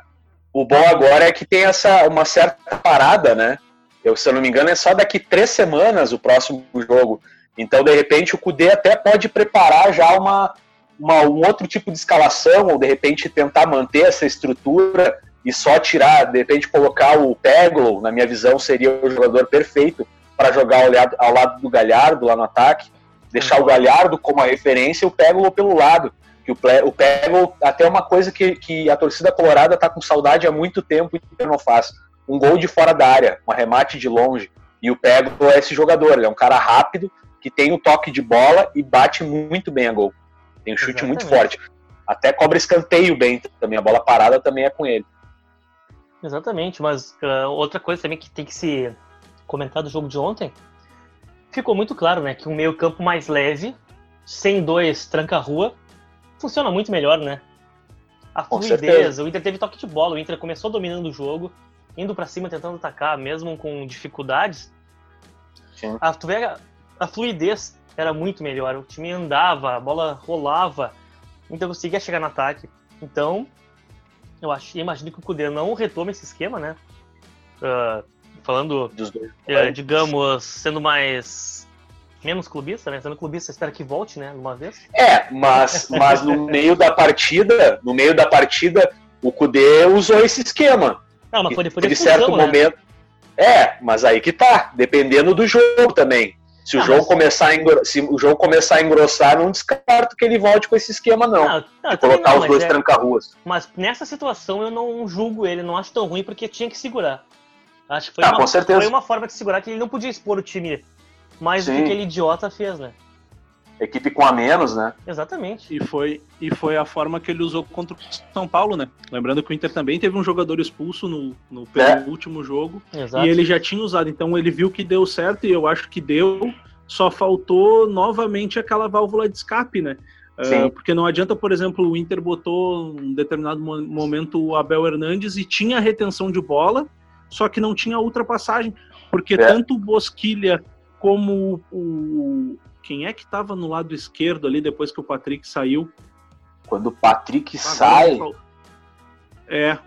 o 0.53 0.65
bom 0.65 0.87
agora 0.87 1.25
é 1.25 1.31
que 1.31 1.45
tem 1.45 1.65
essa 1.65 2.07
uma 2.07 2.25
certa 2.25 2.77
parada, 2.77 3.35
né? 3.35 3.59
Eu, 4.03 4.15
se 4.15 4.27
eu 4.27 4.33
não 4.33 4.41
me 4.41 4.47
engano, 4.47 4.69
é 4.69 4.75
só 4.75 4.93
daqui 4.93 5.19
três 5.19 5.49
semanas 5.49 6.11
o 6.11 6.19
próximo 6.19 6.65
jogo. 6.87 7.21
Então, 7.57 7.83
de 7.83 7.93
repente, 7.93 8.33
o 8.33 8.37
Cudê 8.37 8.71
até 8.71 8.95
pode 8.95 9.29
preparar 9.29 9.93
já 9.93 10.17
uma, 10.17 10.53
uma, 10.99 11.21
um 11.23 11.45
outro 11.45 11.67
tipo 11.67 11.91
de 11.91 11.97
escalação, 11.97 12.67
ou 12.67 12.79
de 12.79 12.87
repente 12.87 13.29
tentar 13.29 13.67
manter 13.67 14.05
essa 14.07 14.25
estrutura 14.25 15.19
e 15.43 15.53
só 15.53 15.77
tirar, 15.77 16.25
de 16.25 16.39
repente 16.39 16.67
colocar 16.67 17.19
o 17.19 17.35
Peglo, 17.35 18.01
na 18.01 18.11
minha 18.11 18.25
visão, 18.25 18.57
seria 18.57 18.91
o 18.91 19.09
jogador 19.09 19.47
perfeito 19.47 20.07
para 20.35 20.51
jogar 20.51 20.85
ao 20.85 20.91
lado, 20.91 21.15
ao 21.19 21.33
lado 21.33 21.61
do 21.61 21.69
Galhardo 21.69 22.25
lá 22.25 22.35
no 22.35 22.43
ataque, 22.43 22.89
deixar 23.31 23.61
o 23.61 23.65
Galhardo 23.65 24.17
como 24.17 24.41
a 24.41 24.45
referência 24.45 25.05
e 25.05 25.07
o 25.07 25.11
Peglo 25.11 25.51
pelo 25.51 25.75
lado. 25.75 26.13
Que 26.45 26.51
o, 26.51 26.57
o 26.85 26.91
Peglo, 26.91 27.53
até 27.61 27.87
uma 27.87 28.01
coisa 28.01 28.31
que, 28.31 28.55
que 28.55 28.89
a 28.89 28.95
torcida 28.95 29.31
colorada 29.31 29.75
está 29.75 29.89
com 29.89 30.01
saudade 30.01 30.47
há 30.47 30.51
muito 30.51 30.81
tempo 30.81 31.17
e 31.17 31.45
não 31.45 31.59
faz. 31.59 31.93
Um 32.27 32.39
gol 32.39 32.57
de 32.57 32.67
fora 32.67 32.93
da 32.93 33.07
área, 33.07 33.39
um 33.47 33.51
arremate 33.51 33.97
de 33.97 34.07
longe. 34.07 34.51
E 34.81 34.91
o 34.91 34.95
Peglo 34.95 35.49
é 35.49 35.59
esse 35.59 35.73
jogador, 35.73 36.13
ele 36.13 36.25
é 36.25 36.29
um 36.29 36.33
cara 36.33 36.57
rápido, 36.57 37.11
que 37.41 37.49
tem 37.49 37.71
o 37.71 37.79
toque 37.79 38.11
de 38.11 38.21
bola 38.21 38.71
e 38.75 38.83
bate 38.83 39.23
muito 39.23 39.71
bem 39.71 39.87
a 39.87 39.91
gol. 39.91 40.13
Tem 40.63 40.73
um 40.73 40.77
chute 40.77 40.91
Exatamente. 40.91 41.25
muito 41.25 41.27
forte. 41.27 41.59
Até 42.05 42.31
cobra 42.31 42.57
escanteio 42.57 43.17
bem 43.17 43.41
também, 43.59 43.77
a 43.77 43.81
bola 43.81 43.99
parada 43.99 44.39
também 44.39 44.65
é 44.65 44.69
com 44.69 44.85
ele. 44.85 45.05
Exatamente, 46.23 46.81
mas 46.81 47.15
uh, 47.21 47.49
outra 47.49 47.79
coisa 47.79 48.01
também 48.01 48.17
que 48.17 48.29
tem 48.29 48.45
que 48.45 48.53
se 48.53 48.93
comentar 49.45 49.83
do 49.83 49.89
jogo 49.89 50.07
de 50.07 50.17
ontem, 50.17 50.51
ficou 51.57 51.73
muito 51.73 51.95
claro, 51.95 52.21
né, 52.21 52.35
que 52.35 52.47
um 52.47 52.55
meio 52.55 52.75
campo 52.75 53.01
mais 53.01 53.27
leve, 53.27 53.75
sem 54.25 54.63
dois 54.63 55.07
tranca-rua, 55.07 55.73
funciona 56.37 56.69
muito 56.69 56.91
melhor, 56.91 57.17
né? 57.17 57.41
A 58.33 58.43
Com 58.43 58.61
fluidez, 58.61 58.79
certeza. 58.79 59.23
o 59.23 59.27
Inter 59.27 59.41
teve 59.41 59.57
toque 59.57 59.77
de 59.77 59.87
bola, 59.87 60.15
o 60.15 60.19
Inter 60.19 60.37
começou 60.37 60.69
dominando 60.69 61.07
o 61.07 61.11
jogo, 61.11 61.51
indo 61.97 62.13
para 62.13 62.27
cima, 62.27 62.47
tentando 62.47 62.75
atacar, 62.75 63.17
mesmo 63.17 63.57
com 63.57 63.87
dificuldades. 63.87 64.71
Sim. 65.75 65.97
A, 65.99 66.13
tu 66.13 66.27
vê 66.27 66.45
a, 66.99 67.07
fluidez 67.07 67.79
era 67.95 68.13
muito 68.13 68.43
melhor, 68.43 68.75
o 68.75 68.83
time 68.83 69.11
andava, 69.11 69.75
a 69.75 69.79
bola 69.79 70.13
rolava, 70.13 70.93
então 71.49 71.67
conseguia 71.67 71.99
chegar 71.99 72.19
no 72.19 72.27
ataque. 72.27 72.69
Então, 73.01 73.47
eu 74.39 74.51
acho, 74.51 74.77
imagino 74.77 75.11
que 75.11 75.17
o 75.17 75.21
Cudê 75.23 75.49
não 75.49 75.73
retome 75.73 76.11
esse 76.11 76.23
esquema, 76.23 76.59
né? 76.59 76.75
Uh, 77.59 78.03
falando, 78.47 78.89
é, 79.45 79.69
digamos, 79.71 80.41
sendo 80.45 80.79
mais 80.79 81.67
menos 82.23 82.47
clubista, 82.47 82.89
né? 82.89 83.01
Sendo 83.01 83.17
clubista, 83.17 83.51
espera 83.51 83.73
que 83.73 83.83
volte, 83.83 84.19
né? 84.19 84.31
Uma 84.31 84.55
vez. 84.55 84.87
É, 84.95 85.29
mas, 85.29 85.89
mas 85.89 86.21
no 86.21 86.45
meio 86.47 86.73
da 86.73 86.89
partida, 86.89 87.77
no 87.83 87.93
meio 87.93 88.15
da 88.15 88.25
partida, 88.25 88.89
o 89.21 89.33
Cudê 89.33 89.85
usou 89.85 90.23
esse 90.23 90.41
esquema. 90.41 91.03
Não, 91.29 91.43
mas 91.43 91.55
foi 91.55 91.65
depois 91.65 91.85
de 91.85 91.95
certo 91.95 92.31
né? 92.31 92.45
momento. 92.45 92.77
É, 93.35 93.75
mas 93.81 94.05
aí 94.05 94.21
que 94.21 94.31
tá, 94.31 94.71
dependendo 94.73 95.35
do 95.35 95.45
jogo 95.45 95.91
também. 95.93 96.33
Se 96.63 96.77
o, 96.77 96.81
ah, 96.81 96.83
jogo 96.83 96.99
mas... 96.99 97.07
começar 97.07 97.49
a 97.53 97.85
se 97.85 98.01
o 98.01 98.17
jogo 98.17 98.37
começar 98.37 98.77
a 98.77 98.81
engrossar, 98.81 99.37
não 99.37 99.51
descarto 99.51 100.15
que 100.17 100.23
ele 100.23 100.39
volte 100.39 100.69
com 100.69 100.75
esse 100.75 100.91
esquema, 100.91 101.27
não. 101.27 101.47
não, 101.47 101.65
não 101.83 101.91
de 101.91 101.97
colocar 101.97 102.31
não, 102.31 102.39
os 102.39 102.47
dois 102.47 102.63
é... 102.63 102.67
tranca-ruas. 102.67 103.35
Mas 103.43 103.69
nessa 103.75 104.05
situação 104.05 104.61
eu 104.61 104.71
não 104.71 105.05
julgo 105.07 105.45
ele, 105.45 105.61
não 105.61 105.77
acho 105.77 105.91
tão 105.91 106.07
ruim, 106.07 106.23
porque 106.23 106.47
tinha 106.47 106.69
que 106.69 106.77
segurar. 106.77 107.25
Acho 107.89 108.09
que 108.09 108.15
foi, 108.15 108.23
ah, 108.25 108.37
uma, 108.37 108.47
foi 108.47 108.87
uma 108.87 109.01
forma 109.01 109.27
de 109.27 109.33
segurar 109.33 109.61
que 109.61 109.69
ele 109.69 109.79
não 109.79 109.87
podia 109.87 110.09
expor 110.09 110.37
o 110.37 110.41
time 110.41 110.83
mais 111.39 111.63
Sim. 111.63 111.71
do 111.71 111.77
que 111.77 111.83
aquele 111.83 112.03
idiota 112.03 112.49
fez, 112.49 112.77
né? 112.79 112.91
Equipe 113.79 114.09
com 114.09 114.25
a 114.25 114.31
menos, 114.31 114.75
né? 114.75 114.93
Exatamente. 115.05 115.73
E 115.73 115.79
foi, 115.79 116.19
e 116.41 116.53
foi 116.53 116.75
a 116.75 116.83
forma 116.83 117.19
que 117.19 117.29
ele 117.29 117.43
usou 117.43 117.63
contra 117.63 117.95
o 117.95 117.99
São 118.33 118.47
Paulo, 118.47 118.75
né? 118.75 118.89
Lembrando 119.11 119.43
que 119.43 119.51
o 119.51 119.53
Inter 119.53 119.71
também 119.71 119.99
teve 119.99 120.17
um 120.17 120.23
jogador 120.23 120.59
expulso 120.59 121.07
no, 121.07 121.35
no 121.49 121.67
é. 121.75 122.03
último 122.07 122.43
jogo. 122.43 122.81
Exato. 122.91 123.25
E 123.25 123.29
ele 123.29 123.45
já 123.45 123.59
tinha 123.59 123.81
usado, 123.81 124.09
então 124.09 124.35
ele 124.37 124.49
viu 124.49 124.71
que 124.71 124.83
deu 124.83 125.05
certo 125.05 125.45
e 125.45 125.51
eu 125.51 125.67
acho 125.67 125.89
que 125.89 126.01
deu 126.01 126.51
só 126.87 127.11
faltou 127.11 127.87
novamente 127.87 128.57
aquela 128.57 128.87
válvula 128.87 129.27
de 129.27 129.37
escape, 129.37 129.81
né? 129.81 129.97
Uh, 130.37 130.69
porque 130.69 130.93
não 130.93 131.05
adianta, 131.05 131.35
por 131.35 131.51
exemplo, 131.51 131.89
o 131.89 131.97
Inter 131.97 132.21
botou 132.21 132.95
um 132.95 133.13
determinado 133.13 133.59
momento 133.59 134.41
o 134.41 134.55
Abel 134.55 134.85
Hernandes 134.85 135.35
e 135.35 135.43
tinha 135.43 135.79
retenção 135.79 136.31
de 136.31 136.39
bola, 136.39 136.87
só 137.29 137.47
que 137.49 137.59
não 137.59 137.75
tinha 137.75 137.99
ultrapassagem, 137.99 138.73
porque 139.11 139.35
é. 139.35 139.37
tanto 139.37 139.75
o 139.75 139.79
Bosquilha 139.79 140.63
como 140.99 141.61
o. 141.71 142.57
Quem 142.83 143.05
é 143.05 143.13
que 143.13 143.23
estava 143.23 143.55
no 143.55 143.67
lado 143.67 143.93
esquerdo 143.93 144.47
ali 144.47 144.61
depois 144.61 144.91
que 144.91 144.99
o 144.99 145.03
Patrick 145.03 145.47
saiu? 145.47 145.91
Quando 146.67 146.87
o 146.87 146.91
Patrick 146.91 147.57
sai. 147.57 148.17
É, 149.47 149.77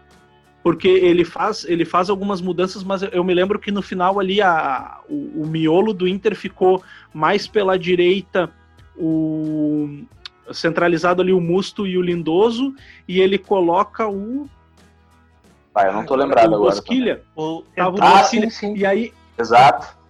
porque 0.62 0.88
ele 0.88 1.24
faz, 1.24 1.64
ele 1.64 1.84
faz 1.84 2.10
algumas 2.10 2.40
mudanças, 2.40 2.84
mas 2.84 3.02
eu 3.02 3.24
me 3.24 3.32
lembro 3.32 3.58
que 3.58 3.70
no 3.70 3.80
final 3.80 4.20
ali 4.20 4.42
a, 4.42 5.00
o, 5.08 5.42
o 5.42 5.46
miolo 5.46 5.94
do 5.94 6.06
Inter 6.06 6.34
ficou 6.34 6.82
mais 7.12 7.46
pela 7.46 7.78
direita, 7.78 8.50
o 8.96 10.04
centralizado 10.52 11.22
ali 11.22 11.32
o 11.32 11.40
Musto 11.40 11.86
e 11.86 11.96
o 11.96 12.02
Lindoso, 12.02 12.74
e 13.08 13.20
ele 13.20 13.38
coloca 13.38 14.08
o. 14.08 14.48
Ah, 15.74 15.86
eu 15.86 15.92
não 15.92 16.04
tô 16.04 16.14
lembrado 16.14 16.52
o 16.52 16.54
agora. 16.56 16.70
Bosquilha. 16.70 17.22
O... 17.36 17.62
Tava 17.76 17.96
o 17.96 18.02
ah, 18.02 18.18
Bosquilha. 18.18 18.50
Sim, 18.50 18.74
sim. 18.74 18.76
E 18.76 18.84
aí. 18.84 19.12
Exato. 19.38 20.00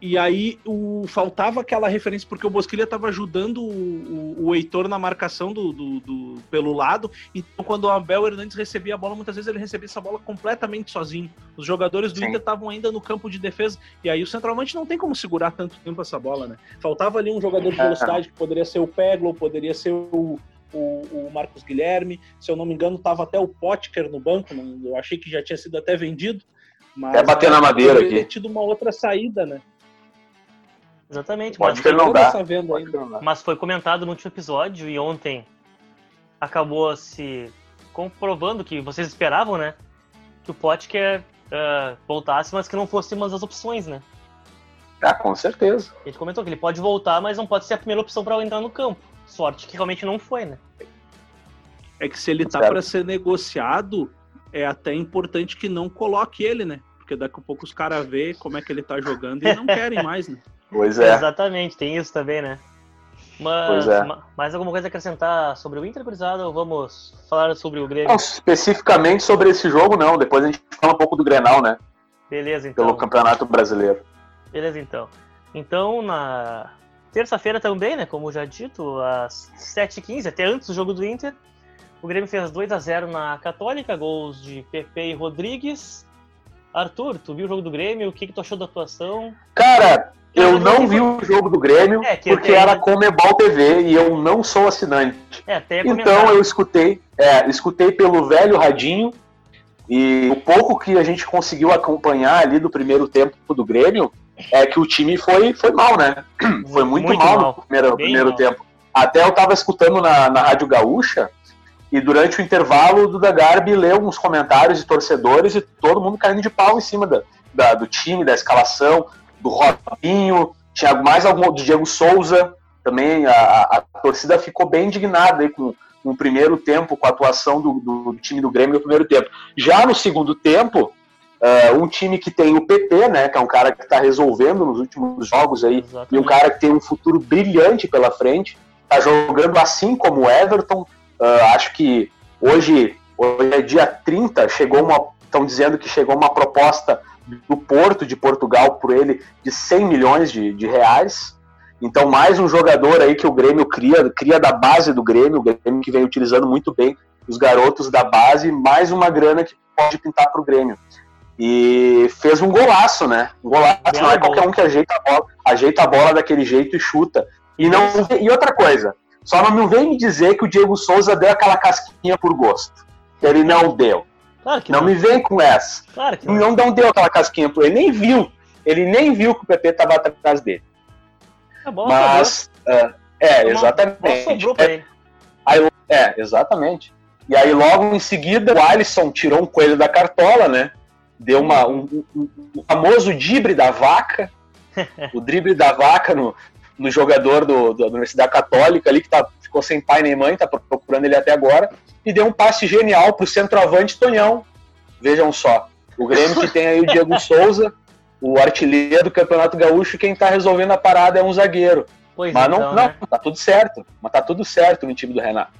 E 0.00 0.18
aí 0.18 0.58
o, 0.64 1.04
faltava 1.08 1.62
aquela 1.62 1.88
referência, 1.88 2.28
porque 2.28 2.46
o 2.46 2.50
Bosquilha 2.50 2.84
estava 2.84 3.08
ajudando 3.08 3.62
o, 3.62 3.70
o, 3.70 4.46
o, 4.46 4.54
Heitor 4.54 4.88
na 4.88 4.98
marcação 4.98 5.54
do, 5.54 5.72
do, 5.72 6.00
do, 6.00 6.42
pelo 6.50 6.74
lado. 6.74 7.10
Então, 7.34 7.64
quando 7.64 7.84
o 7.84 7.90
Abel 7.90 8.26
Hernandes 8.26 8.56
recebia 8.56 8.94
a 8.94 8.98
bola, 8.98 9.14
muitas 9.14 9.34
vezes 9.34 9.48
ele 9.48 9.58
recebia 9.58 9.86
essa 9.86 10.00
bola 10.00 10.18
completamente 10.18 10.90
sozinho. 10.90 11.30
Os 11.56 11.66
jogadores 11.66 12.12
do 12.12 12.18
Sim. 12.18 12.26
Inter 12.26 12.40
estavam 12.40 12.68
ainda 12.68 12.92
no 12.92 13.00
campo 13.00 13.30
de 13.30 13.38
defesa. 13.38 13.78
E 14.04 14.10
aí 14.10 14.22
o 14.22 14.26
centralmente 14.26 14.74
não 14.74 14.84
tem 14.84 14.98
como 14.98 15.14
segurar 15.16 15.50
tanto 15.50 15.76
tempo 15.78 16.02
essa 16.02 16.18
bola, 16.20 16.46
né? 16.46 16.56
Faltava 16.78 17.18
ali 17.18 17.30
um 17.30 17.40
jogador 17.40 17.70
de 17.70 17.76
velocidade 17.78 18.28
que 18.28 18.34
poderia 18.34 18.66
ser 18.66 18.80
o 18.80 18.86
Peglo, 18.86 19.32
poderia 19.32 19.72
ser 19.72 19.92
o, 19.92 20.38
o, 20.72 21.02
o, 21.12 21.30
Marcos 21.32 21.62
Guilherme. 21.62 22.20
Se 22.40 22.50
eu 22.50 22.56
não 22.56 22.64
me 22.64 22.74
engano, 22.74 22.96
estava 22.96 23.22
até 23.22 23.38
o 23.38 23.48
Potker 23.48 24.10
no 24.10 24.20
banco. 24.20 24.54
Não, 24.54 24.80
eu 24.84 24.96
achei 24.96 25.18
que 25.18 25.30
já 25.30 25.42
tinha 25.42 25.56
sido 25.56 25.76
até 25.76 25.96
vendido. 25.96 26.44
Mas, 26.94 27.14
é 27.14 27.22
bater 27.22 27.50
na 27.50 27.60
madeira 27.60 28.00
aqui. 28.00 28.24
tido 28.24 28.46
uma 28.46 28.60
outra 28.60 28.90
saída, 28.90 29.44
né? 29.44 29.60
Exatamente. 31.10 31.58
Pode 31.58 31.82
mas, 31.82 31.94
não 31.94 32.12
dá. 32.12 33.20
mas 33.22 33.42
foi 33.42 33.54
comentado 33.56 34.04
no 34.04 34.12
último 34.12 34.28
episódio 34.28 34.88
e 34.88 34.98
ontem 34.98 35.46
acabou 36.40 36.96
se 36.96 37.52
comprovando 37.92 38.64
que 38.64 38.80
vocês 38.80 39.06
esperavam, 39.06 39.56
né? 39.56 39.74
Que 40.42 40.50
o 40.50 40.54
Potker 40.54 41.22
uh, 41.46 41.96
voltasse, 42.06 42.54
mas 42.54 42.66
que 42.66 42.76
não 42.76 42.86
fosse 42.86 43.14
uma 43.14 43.28
das 43.28 43.42
opções, 43.42 43.86
né? 43.86 44.02
Ah, 45.00 45.14
com 45.14 45.34
certeza. 45.34 45.92
A 46.02 46.08
gente 46.08 46.18
comentou 46.18 46.42
que 46.42 46.50
ele 46.50 46.56
pode 46.56 46.80
voltar, 46.80 47.20
mas 47.20 47.36
não 47.36 47.46
pode 47.46 47.66
ser 47.66 47.74
a 47.74 47.78
primeira 47.78 48.00
opção 48.00 48.24
para 48.24 48.42
entrar 48.42 48.60
no 48.60 48.70
campo. 48.70 49.00
Sorte 49.26 49.66
que 49.66 49.74
realmente 49.74 50.06
não 50.06 50.18
foi, 50.18 50.44
né? 50.44 50.58
É 51.98 52.08
que 52.08 52.18
se 52.18 52.30
ele 52.30 52.46
tá 52.46 52.60
para 52.60 52.80
ser 52.80 53.04
negociado, 53.04 54.10
é 54.52 54.66
até 54.66 54.94
importante 54.94 55.56
que 55.56 55.68
não 55.68 55.88
coloque 55.88 56.44
ele, 56.44 56.64
né? 56.64 56.80
Porque 56.98 57.16
daqui 57.16 57.38
a 57.38 57.42
pouco 57.42 57.64
os 57.64 57.72
caras 57.72 58.06
vê 58.06 58.34
como 58.34 58.56
é 58.56 58.62
que 58.62 58.72
ele 58.72 58.82
tá 58.82 59.00
jogando 59.00 59.42
e 59.42 59.54
não 59.54 59.66
querem 59.66 60.02
mais, 60.02 60.28
né? 60.28 60.38
Pois 60.68 60.98
é. 60.98 61.14
Exatamente, 61.14 61.76
tem 61.76 61.96
isso 61.96 62.12
também, 62.12 62.42
né? 62.42 62.58
Mas, 63.38 63.86
é. 63.86 64.04
mais 64.36 64.54
alguma 64.54 64.72
coisa 64.72 64.86
a 64.86 64.88
acrescentar 64.88 65.56
sobre 65.56 65.78
o 65.78 65.84
Inter, 65.84 66.02
ou 66.40 66.52
vamos 66.52 67.14
falar 67.28 67.54
sobre 67.54 67.78
o 67.78 67.86
Grêmio? 67.86 68.08
Não, 68.08 68.16
especificamente 68.16 69.22
sobre 69.22 69.50
esse 69.50 69.70
jogo, 69.70 69.96
não. 69.96 70.18
Depois 70.18 70.42
a 70.42 70.46
gente 70.46 70.60
fala 70.80 70.94
um 70.94 70.96
pouco 70.96 71.14
do 71.14 71.22
Grenal, 71.22 71.62
né? 71.62 71.78
Beleza, 72.30 72.68
então. 72.68 72.84
Pelo 72.84 72.96
Campeonato 72.96 73.44
Brasileiro. 73.44 74.00
Beleza, 74.50 74.80
então. 74.80 75.08
Então, 75.54 76.02
na 76.02 76.70
terça-feira 77.16 77.58
também, 77.58 77.96
né? 77.96 78.04
Como 78.04 78.30
já 78.30 78.44
dito, 78.44 79.00
às 79.00 79.50
7h15, 79.56 80.26
até 80.26 80.44
antes 80.44 80.68
do 80.68 80.74
jogo 80.74 80.92
do 80.92 81.02
Inter, 81.02 81.32
o 82.02 82.06
Grêmio 82.06 82.28
fez 82.28 82.50
2 82.50 82.70
a 82.70 82.78
0 82.78 83.06
na 83.06 83.38
Católica, 83.38 83.96
gols 83.96 84.42
de 84.42 84.62
Pepe 84.70 85.00
e 85.00 85.14
Rodrigues. 85.14 86.04
Arthur, 86.74 87.18
tu 87.18 87.34
viu 87.34 87.46
o 87.46 87.48
jogo 87.48 87.62
do 87.62 87.70
Grêmio? 87.70 88.10
O 88.10 88.12
que, 88.12 88.26
que 88.26 88.34
tu 88.34 88.42
achou 88.42 88.58
da 88.58 88.66
atuação? 88.66 89.32
Cara, 89.54 90.12
eu 90.34 90.60
não 90.60 90.86
vi 90.86 91.00
o 91.00 91.18
jogo 91.24 91.48
do 91.48 91.58
Grêmio 91.58 92.04
é, 92.04 92.16
porque 92.16 92.48
tem... 92.48 92.54
era 92.54 92.76
Comebol 92.76 93.32
TV 93.32 93.80
e 93.84 93.94
eu 93.94 94.18
não 94.18 94.44
sou 94.44 94.68
assinante. 94.68 95.16
É, 95.46 95.62
então 95.86 96.28
eu 96.28 96.38
escutei, 96.38 97.00
é, 97.16 97.48
escutei 97.48 97.92
pelo 97.92 98.28
velho 98.28 98.58
radinho 98.58 99.10
e 99.88 100.28
o 100.30 100.36
pouco 100.36 100.78
que 100.78 100.98
a 100.98 101.02
gente 101.02 101.24
conseguiu 101.24 101.72
acompanhar 101.72 102.42
ali 102.42 102.58
do 102.58 102.68
primeiro 102.68 103.08
tempo 103.08 103.54
do 103.54 103.64
Grêmio 103.64 104.12
é 104.52 104.66
que 104.66 104.78
o 104.78 104.86
time 104.86 105.16
foi, 105.16 105.52
foi 105.54 105.72
mal, 105.72 105.96
né? 105.96 106.24
Foi 106.70 106.84
muito, 106.84 107.06
muito 107.06 107.18
mal, 107.18 107.40
mal, 107.40 107.54
no 107.56 107.62
primeiro, 107.62 107.96
primeiro 107.96 108.28
mal. 108.28 108.36
tempo. 108.36 108.66
Até 108.92 109.22
eu 109.22 109.32
tava 109.32 109.52
escutando 109.52 110.00
na, 110.00 110.28
na 110.30 110.42
Rádio 110.42 110.66
Gaúcha 110.66 111.30
e 111.90 112.00
durante 112.00 112.38
o 112.38 112.42
intervalo 112.42 113.04
o 113.04 113.08
Duda 113.08 113.30
Garbi 113.30 113.74
leu 113.74 113.98
uns 113.98 114.18
comentários 114.18 114.78
de 114.78 114.86
torcedores 114.86 115.54
e 115.54 115.60
todo 115.60 116.00
mundo 116.00 116.18
caindo 116.18 116.42
de 116.42 116.50
pau 116.50 116.78
em 116.78 116.80
cima 116.80 117.06
da, 117.06 117.22
da 117.54 117.74
do 117.74 117.86
time, 117.86 118.24
da 118.24 118.34
escalação 118.34 119.06
do 119.40 119.48
Robinho, 119.48 120.52
tinha 120.74 120.94
mais 120.94 121.24
algum 121.24 121.52
do 121.52 121.62
Diego 121.62 121.86
Souza 121.86 122.54
também. 122.82 123.26
A, 123.26 123.32
a 123.32 123.82
torcida 124.02 124.38
ficou 124.38 124.68
bem 124.68 124.86
indignada 124.86 125.42
aí 125.42 125.48
com, 125.48 125.74
no 126.04 126.16
primeiro 126.16 126.56
tempo 126.56 126.96
com 126.96 127.06
a 127.06 127.10
atuação 127.10 127.60
do, 127.60 127.80
do, 127.80 128.16
time 128.20 128.40
do 128.40 128.50
Grêmio 128.50 128.74
no 128.74 128.80
primeiro 128.80 129.04
tempo. 129.04 129.28
Já 129.56 129.86
no 129.86 129.94
segundo 129.94 130.34
tempo, 130.34 130.92
uh, 131.46 131.82
um 131.82 131.86
time 131.86 132.18
que 132.18 132.30
tem 132.30 132.56
o 132.56 132.66
PP, 132.66 133.08
né, 133.08 133.28
que 133.28 133.38
é 133.38 133.40
um 133.40 133.46
cara 133.46 133.70
que 133.72 133.82
está 133.82 134.00
resolvendo 134.00 134.64
nos 134.66 134.80
últimos 134.80 135.28
jogos 135.28 135.64
aí, 135.64 135.78
Exatamente. 135.78 136.14
e 136.14 136.18
um 136.18 136.24
cara 136.24 136.50
que 136.50 136.60
tem 136.60 136.72
um 136.72 136.80
futuro 136.80 137.20
brilhante 137.20 137.86
pela 137.86 138.10
frente, 138.10 138.58
está 138.82 139.00
jogando 139.00 139.56
assim 139.58 139.96
como 139.96 140.22
o 140.22 140.30
Everton. 140.30 140.86
Uh, 141.20 141.44
acho 141.54 141.72
que 141.72 142.10
hoje, 142.40 142.96
hoje 143.16 143.54
é 143.54 143.62
dia 143.62 143.86
30, 143.86 144.48
chegou 144.48 144.82
uma. 144.82 145.16
Estão 145.22 145.44
dizendo 145.44 145.76
que 145.76 145.88
chegou 145.88 146.16
uma 146.16 146.32
proposta 146.32 147.00
do 147.48 147.56
Porto 147.56 148.06
de 148.06 148.14
Portugal 148.14 148.76
por 148.76 148.92
ele 148.92 149.20
de 149.42 149.50
100 149.50 149.84
milhões 149.84 150.30
de, 150.30 150.52
de 150.54 150.66
reais. 150.66 151.36
Então, 151.82 152.08
mais 152.08 152.38
um 152.38 152.48
jogador 152.48 153.02
aí 153.02 153.14
que 153.14 153.26
o 153.26 153.32
Grêmio 153.32 153.66
cria, 153.66 154.08
cria 154.08 154.38
da 154.38 154.52
base 154.52 154.92
do 154.94 155.02
Grêmio, 155.02 155.40
o 155.40 155.42
Grêmio 155.42 155.82
que 155.82 155.90
vem 155.90 156.04
utilizando 156.04 156.46
muito 156.46 156.72
bem 156.72 156.96
os 157.28 157.36
garotos 157.36 157.90
da 157.90 158.04
base, 158.04 158.52
mais 158.52 158.92
uma 158.92 159.10
grana 159.10 159.42
que 159.42 159.54
pode 159.76 159.98
pintar 159.98 160.30
para 160.30 160.40
o 160.40 160.44
Grêmio. 160.44 160.78
E 161.38 162.08
fez 162.20 162.40
um 162.40 162.50
golaço, 162.50 163.06
né? 163.06 163.30
Um 163.44 163.50
golaço, 163.50 163.80
não 164.00 164.10
é 164.10 164.18
qualquer 164.18 164.48
um 164.48 164.50
que 164.50 164.60
ajeita 164.60 164.94
a 164.94 165.00
bola, 165.00 165.26
ajeita 165.44 165.82
a 165.82 165.86
bola 165.86 166.14
daquele 166.14 166.44
jeito 166.44 166.76
e 166.76 166.80
chuta. 166.80 167.26
E, 167.58 167.68
não, 167.68 167.82
e 168.20 168.30
outra 168.30 168.54
coisa, 168.54 168.94
só 169.24 169.42
não 169.50 169.68
vem 169.68 169.90
me 169.90 169.96
dizer 169.96 170.36
que 170.36 170.44
o 170.44 170.48
Diego 170.48 170.76
Souza 170.76 171.16
deu 171.16 171.30
aquela 171.30 171.56
casquinha 171.56 172.16
por 172.16 172.32
gosto. 172.34 172.86
Ele 173.22 173.42
não 173.42 173.74
deu. 173.74 174.06
Claro 174.42 174.62
não, 174.68 174.78
não, 174.78 174.86
me 174.86 174.94
vem 174.94 175.20
com 175.20 175.40
essa. 175.40 175.82
Claro 175.92 176.16
que 176.16 176.26
não. 176.26 176.34
não. 176.34 176.56
Não 176.56 176.70
deu 176.70 176.88
aquela 176.88 177.10
casquinha 177.10 177.48
por 177.48 177.64
ele, 177.64 177.74
nem 177.74 177.90
viu. 177.90 178.30
Ele 178.64 178.86
nem 178.86 179.12
viu 179.12 179.34
que 179.34 179.42
o 179.42 179.46
PP 179.46 179.68
estava 179.68 179.94
atrás 179.94 180.40
dele. 180.40 180.62
É 181.66 181.70
bom, 181.70 181.88
Mas, 181.88 182.48
uh, 182.68 182.94
é, 183.18 183.48
exatamente. 183.48 184.54
É, 184.58 184.82
aí, 185.44 185.68
é, 185.88 186.20
exatamente. 186.20 186.94
E 187.28 187.34
aí, 187.34 187.52
logo 187.52 187.92
em 187.94 187.98
seguida, 187.98 188.54
o 188.54 188.62
Alisson 188.62 189.10
tirou 189.10 189.42
um 189.42 189.46
coelho 189.46 189.76
da 189.76 189.88
cartola, 189.88 190.46
né? 190.46 190.70
Deu 191.18 191.40
uma, 191.40 191.66
um, 191.66 192.04
um, 192.14 192.28
um 192.56 192.64
famoso 192.66 193.12
drible 193.14 193.54
da 193.54 193.70
vaca. 193.70 194.30
o 195.14 195.20
drible 195.20 195.54
da 195.54 195.72
vaca 195.72 196.14
no, 196.14 196.34
no 196.78 196.90
jogador 196.90 197.44
do, 197.44 197.72
da 197.72 197.86
Universidade 197.86 198.30
Católica 198.30 198.90
ali, 198.90 199.00
que 199.00 199.08
tá, 199.08 199.26
ficou 199.40 199.62
sem 199.62 199.80
pai 199.80 200.02
nem 200.02 200.14
mãe, 200.14 200.36
tá 200.36 200.46
procurando 200.46 201.04
ele 201.04 201.16
até 201.16 201.32
agora. 201.32 201.70
E 202.04 202.12
deu 202.12 202.26
um 202.26 202.32
passe 202.32 202.66
genial 202.66 203.14
pro 203.14 203.26
centroavante 203.26 203.98
Tonhão. 203.98 204.44
Vejam 205.00 205.32
só. 205.32 205.68
O 205.98 206.06
Grêmio 206.06 206.40
que 206.40 206.48
tem 206.48 206.66
aí 206.66 206.80
o 206.80 206.86
Diego 206.86 207.18
Souza, 207.20 207.72
o 208.20 208.38
artilheiro 208.38 209.04
do 209.04 209.10
Campeonato 209.10 209.56
Gaúcho, 209.56 209.98
quem 209.98 210.14
tá 210.14 210.28
resolvendo 210.28 210.72
a 210.72 210.78
parada 210.78 211.18
é 211.18 211.22
um 211.22 211.32
zagueiro. 211.32 211.86
Pois 212.14 212.32
mas 212.32 212.46
então, 212.46 212.58
não, 212.58 212.68
não, 212.68 212.74
né? 212.74 212.94
tá 213.08 213.18
tudo 213.18 213.36
certo. 213.36 213.84
Mas 214.00 214.12
tá 214.12 214.22
tudo 214.22 214.44
certo 214.44 214.86
no 214.86 214.94
time 214.94 215.12
do 215.12 215.20
Renato. 215.20 215.52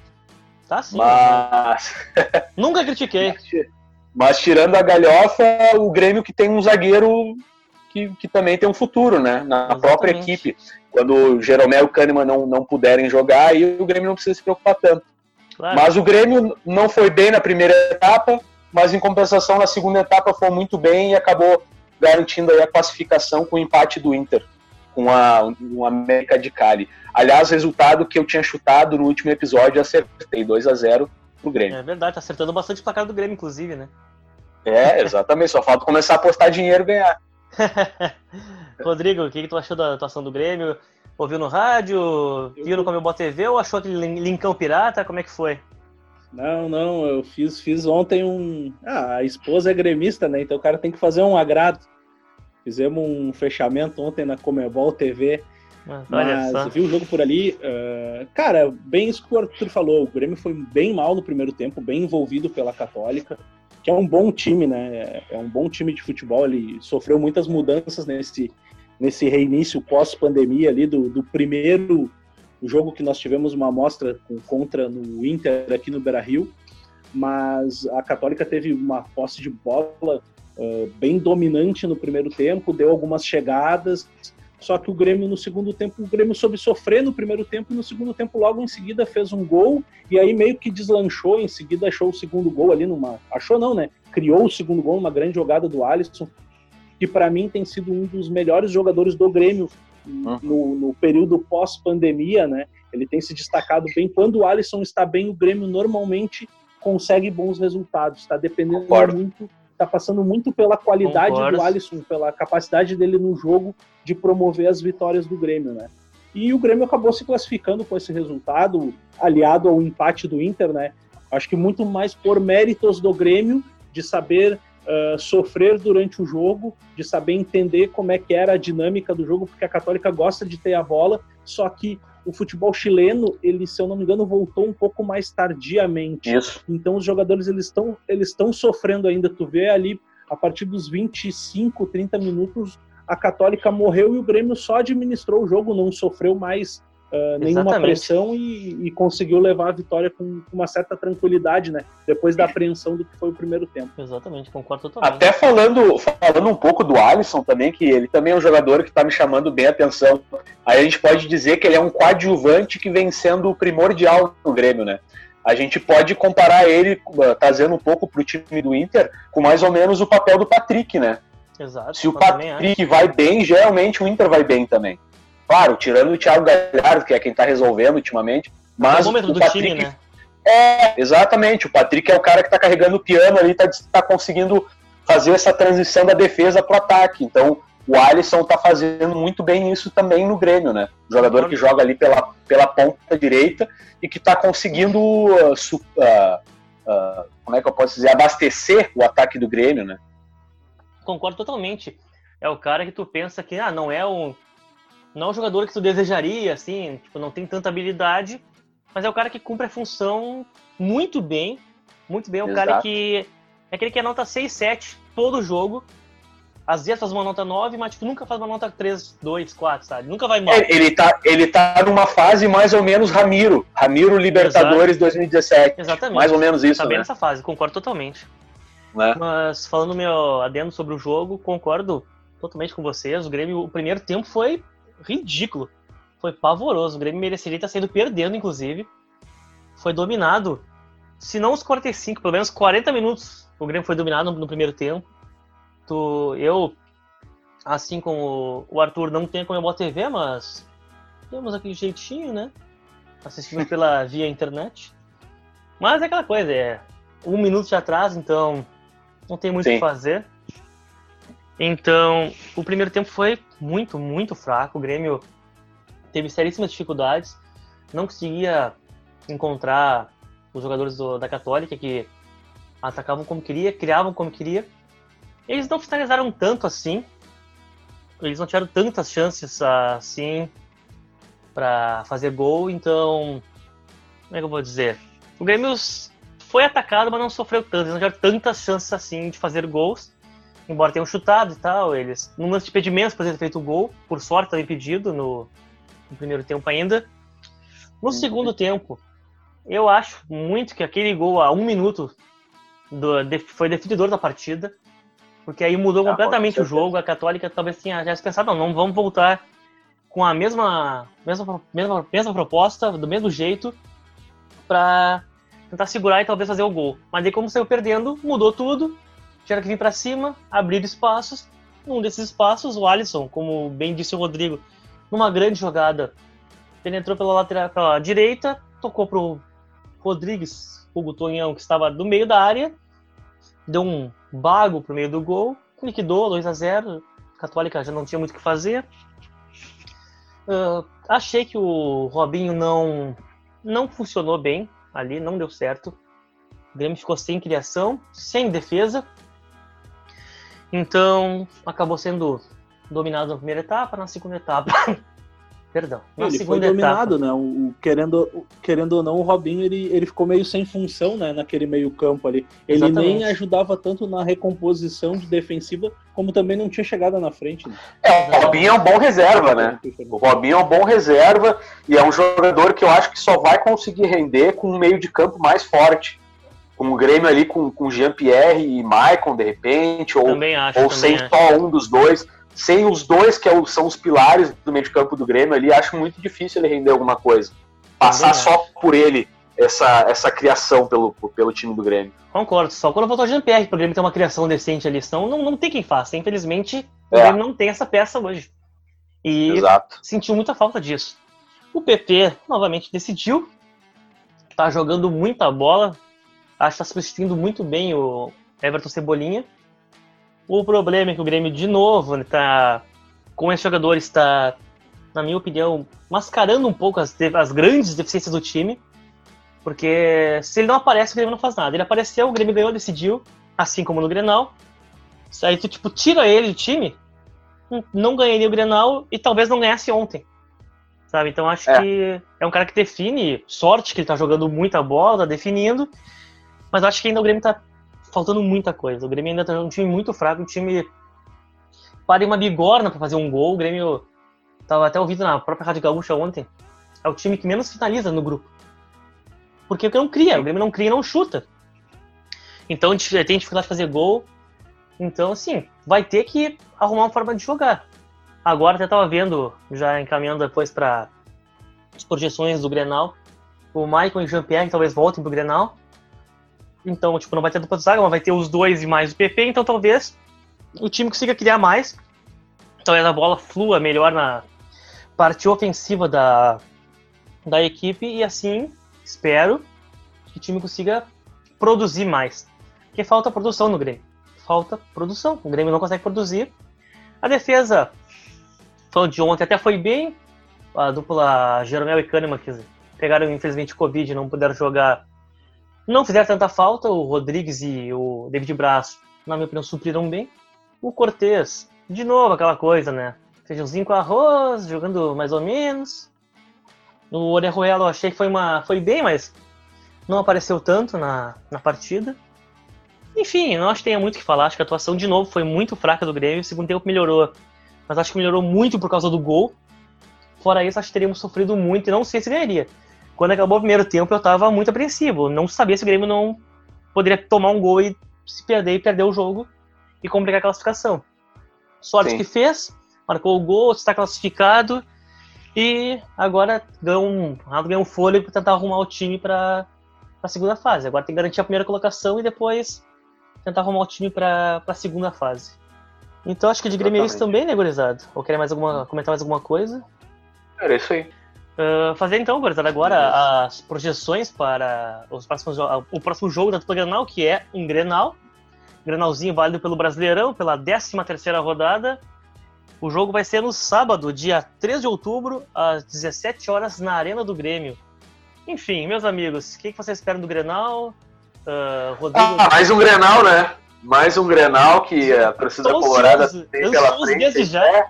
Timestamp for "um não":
204.05-205.27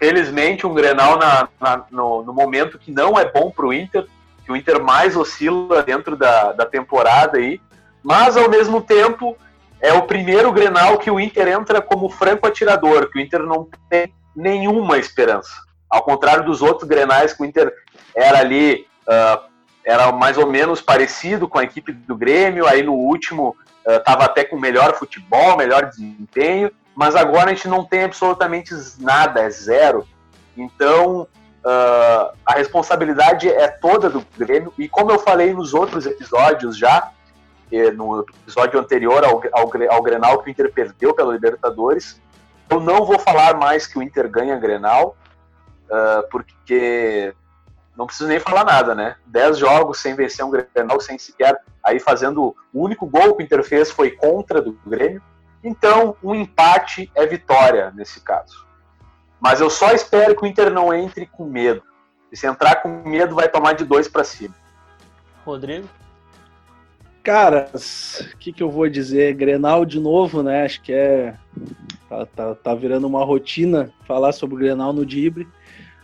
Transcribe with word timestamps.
infelizmente, 0.00 0.66
um 0.66 0.72
Grenal 0.72 1.18
na, 1.18 1.48
na, 1.60 1.84
no, 1.90 2.22
no, 2.22 2.32
momento 2.32 2.78
que 2.78 2.90
não 2.90 3.18
é 3.18 3.30
bom 3.30 3.50
para 3.50 3.66
o 3.66 3.72
Inter, 3.72 4.06
que 4.44 4.50
o 4.50 4.56
Inter 4.56 4.82
mais 4.82 5.14
oscila 5.14 5.82
dentro 5.82 6.16
da, 6.16 6.52
da 6.52 6.64
temporada 6.64 7.36
aí, 7.36 7.60
mas 8.02 8.34
ao 8.36 8.48
mesmo 8.48 8.80
tempo 8.80 9.36
é 9.78 9.92
o 9.92 10.02
primeiro 10.02 10.50
Grenal 10.52 10.96
que 10.98 11.10
o 11.10 11.20
Inter 11.20 11.48
entra 11.48 11.82
como 11.82 12.08
franco 12.08 12.46
atirador, 12.46 13.10
que 13.10 13.18
o 13.18 13.20
Inter 13.20 13.42
não 13.42 13.68
tem 13.90 14.12
nenhuma 14.34 14.96
esperança. 14.96 15.52
Ao 15.88 16.02
contrário 16.02 16.44
dos 16.44 16.62
outros 16.62 16.88
Grenais 16.88 17.34
que 17.34 17.42
o 17.42 17.44
Inter 17.44 17.70
era 18.16 18.38
ali 18.38 18.86
uh, 19.06 19.50
era 19.84 20.12
mais 20.12 20.38
ou 20.38 20.46
menos 20.46 20.80
parecido 20.80 21.46
com 21.48 21.58
a 21.58 21.64
equipe 21.64 21.92
do 21.92 22.16
Grêmio, 22.16 22.66
aí 22.66 22.82
no 22.82 22.94
último 22.94 23.56
estava 23.86 24.22
uh, 24.22 24.24
até 24.24 24.44
com 24.44 24.58
melhor 24.58 24.94
futebol, 24.94 25.56
melhor 25.56 25.86
desempenho, 25.86 26.70
mas 27.00 27.16
agora 27.16 27.50
a 27.50 27.54
gente 27.54 27.66
não 27.66 27.82
tem 27.82 28.04
absolutamente 28.04 28.74
nada, 28.98 29.40
é 29.40 29.48
zero. 29.48 30.06
Então 30.54 31.22
uh, 31.22 32.36
a 32.44 32.52
responsabilidade 32.56 33.48
é 33.48 33.68
toda 33.68 34.10
do 34.10 34.22
Grêmio, 34.36 34.70
e 34.76 34.86
como 34.86 35.10
eu 35.10 35.18
falei 35.18 35.54
nos 35.54 35.72
outros 35.72 36.04
episódios 36.04 36.76
já, 36.76 37.10
no 37.96 38.26
episódio 38.42 38.78
anterior 38.78 39.24
ao, 39.24 39.40
ao, 39.50 39.70
ao 39.90 40.02
Grenal 40.02 40.42
que 40.42 40.50
o 40.50 40.52
Inter 40.52 40.70
perdeu 40.74 41.14
pela 41.14 41.32
Libertadores, 41.32 42.20
eu 42.68 42.80
não 42.80 43.06
vou 43.06 43.18
falar 43.18 43.56
mais 43.56 43.86
que 43.86 43.98
o 43.98 44.02
Inter 44.02 44.28
ganha 44.28 44.58
Grenal, 44.58 45.16
uh, 45.86 46.28
porque 46.30 47.34
não 47.96 48.04
preciso 48.04 48.28
nem 48.28 48.38
falar 48.38 48.64
nada, 48.64 48.94
né? 48.94 49.16
Dez 49.24 49.56
jogos 49.56 50.00
sem 50.00 50.14
vencer 50.14 50.44
um 50.44 50.50
Grenal, 50.50 51.00
sem 51.00 51.16
sequer 51.16 51.58
aí 51.82 51.98
fazendo 51.98 52.54
o 52.74 52.84
único 52.84 53.06
gol 53.06 53.36
que 53.36 53.42
o 53.42 53.46
Inter 53.46 53.64
fez 53.64 53.90
foi 53.90 54.10
contra 54.10 54.60
do 54.60 54.78
Grêmio. 54.86 55.22
Então, 55.62 56.16
um 56.22 56.34
empate 56.34 57.10
é 57.14 57.26
vitória 57.26 57.90
nesse 57.94 58.20
caso. 58.20 58.66
Mas 59.40 59.60
eu 59.60 59.70
só 59.70 59.92
espero 59.92 60.36
que 60.36 60.44
o 60.44 60.46
Inter 60.46 60.70
não 60.70 60.92
entre 60.92 61.26
com 61.26 61.44
medo. 61.44 61.82
E 62.30 62.36
se 62.36 62.46
entrar 62.46 62.76
com 62.76 63.02
medo, 63.02 63.34
vai 63.34 63.48
tomar 63.48 63.72
de 63.72 63.84
dois 63.84 64.06
para 64.06 64.24
cima. 64.24 64.54
Rodrigo? 65.44 65.88
Cara, 67.22 67.68
o 67.74 68.36
que, 68.38 68.52
que 68.52 68.62
eu 68.62 68.70
vou 68.70 68.88
dizer? 68.88 69.34
Grenal 69.34 69.84
de 69.84 70.00
novo, 70.00 70.42
né? 70.42 70.64
Acho 70.64 70.80
que 70.80 70.92
é. 70.92 71.34
Tá, 72.08 72.26
tá, 72.26 72.54
tá 72.54 72.74
virando 72.74 73.06
uma 73.06 73.24
rotina 73.24 73.92
falar 74.06 74.32
sobre 74.32 74.56
o 74.56 74.58
Grenal 74.58 74.92
no 74.92 75.04
Dibre. 75.04 75.46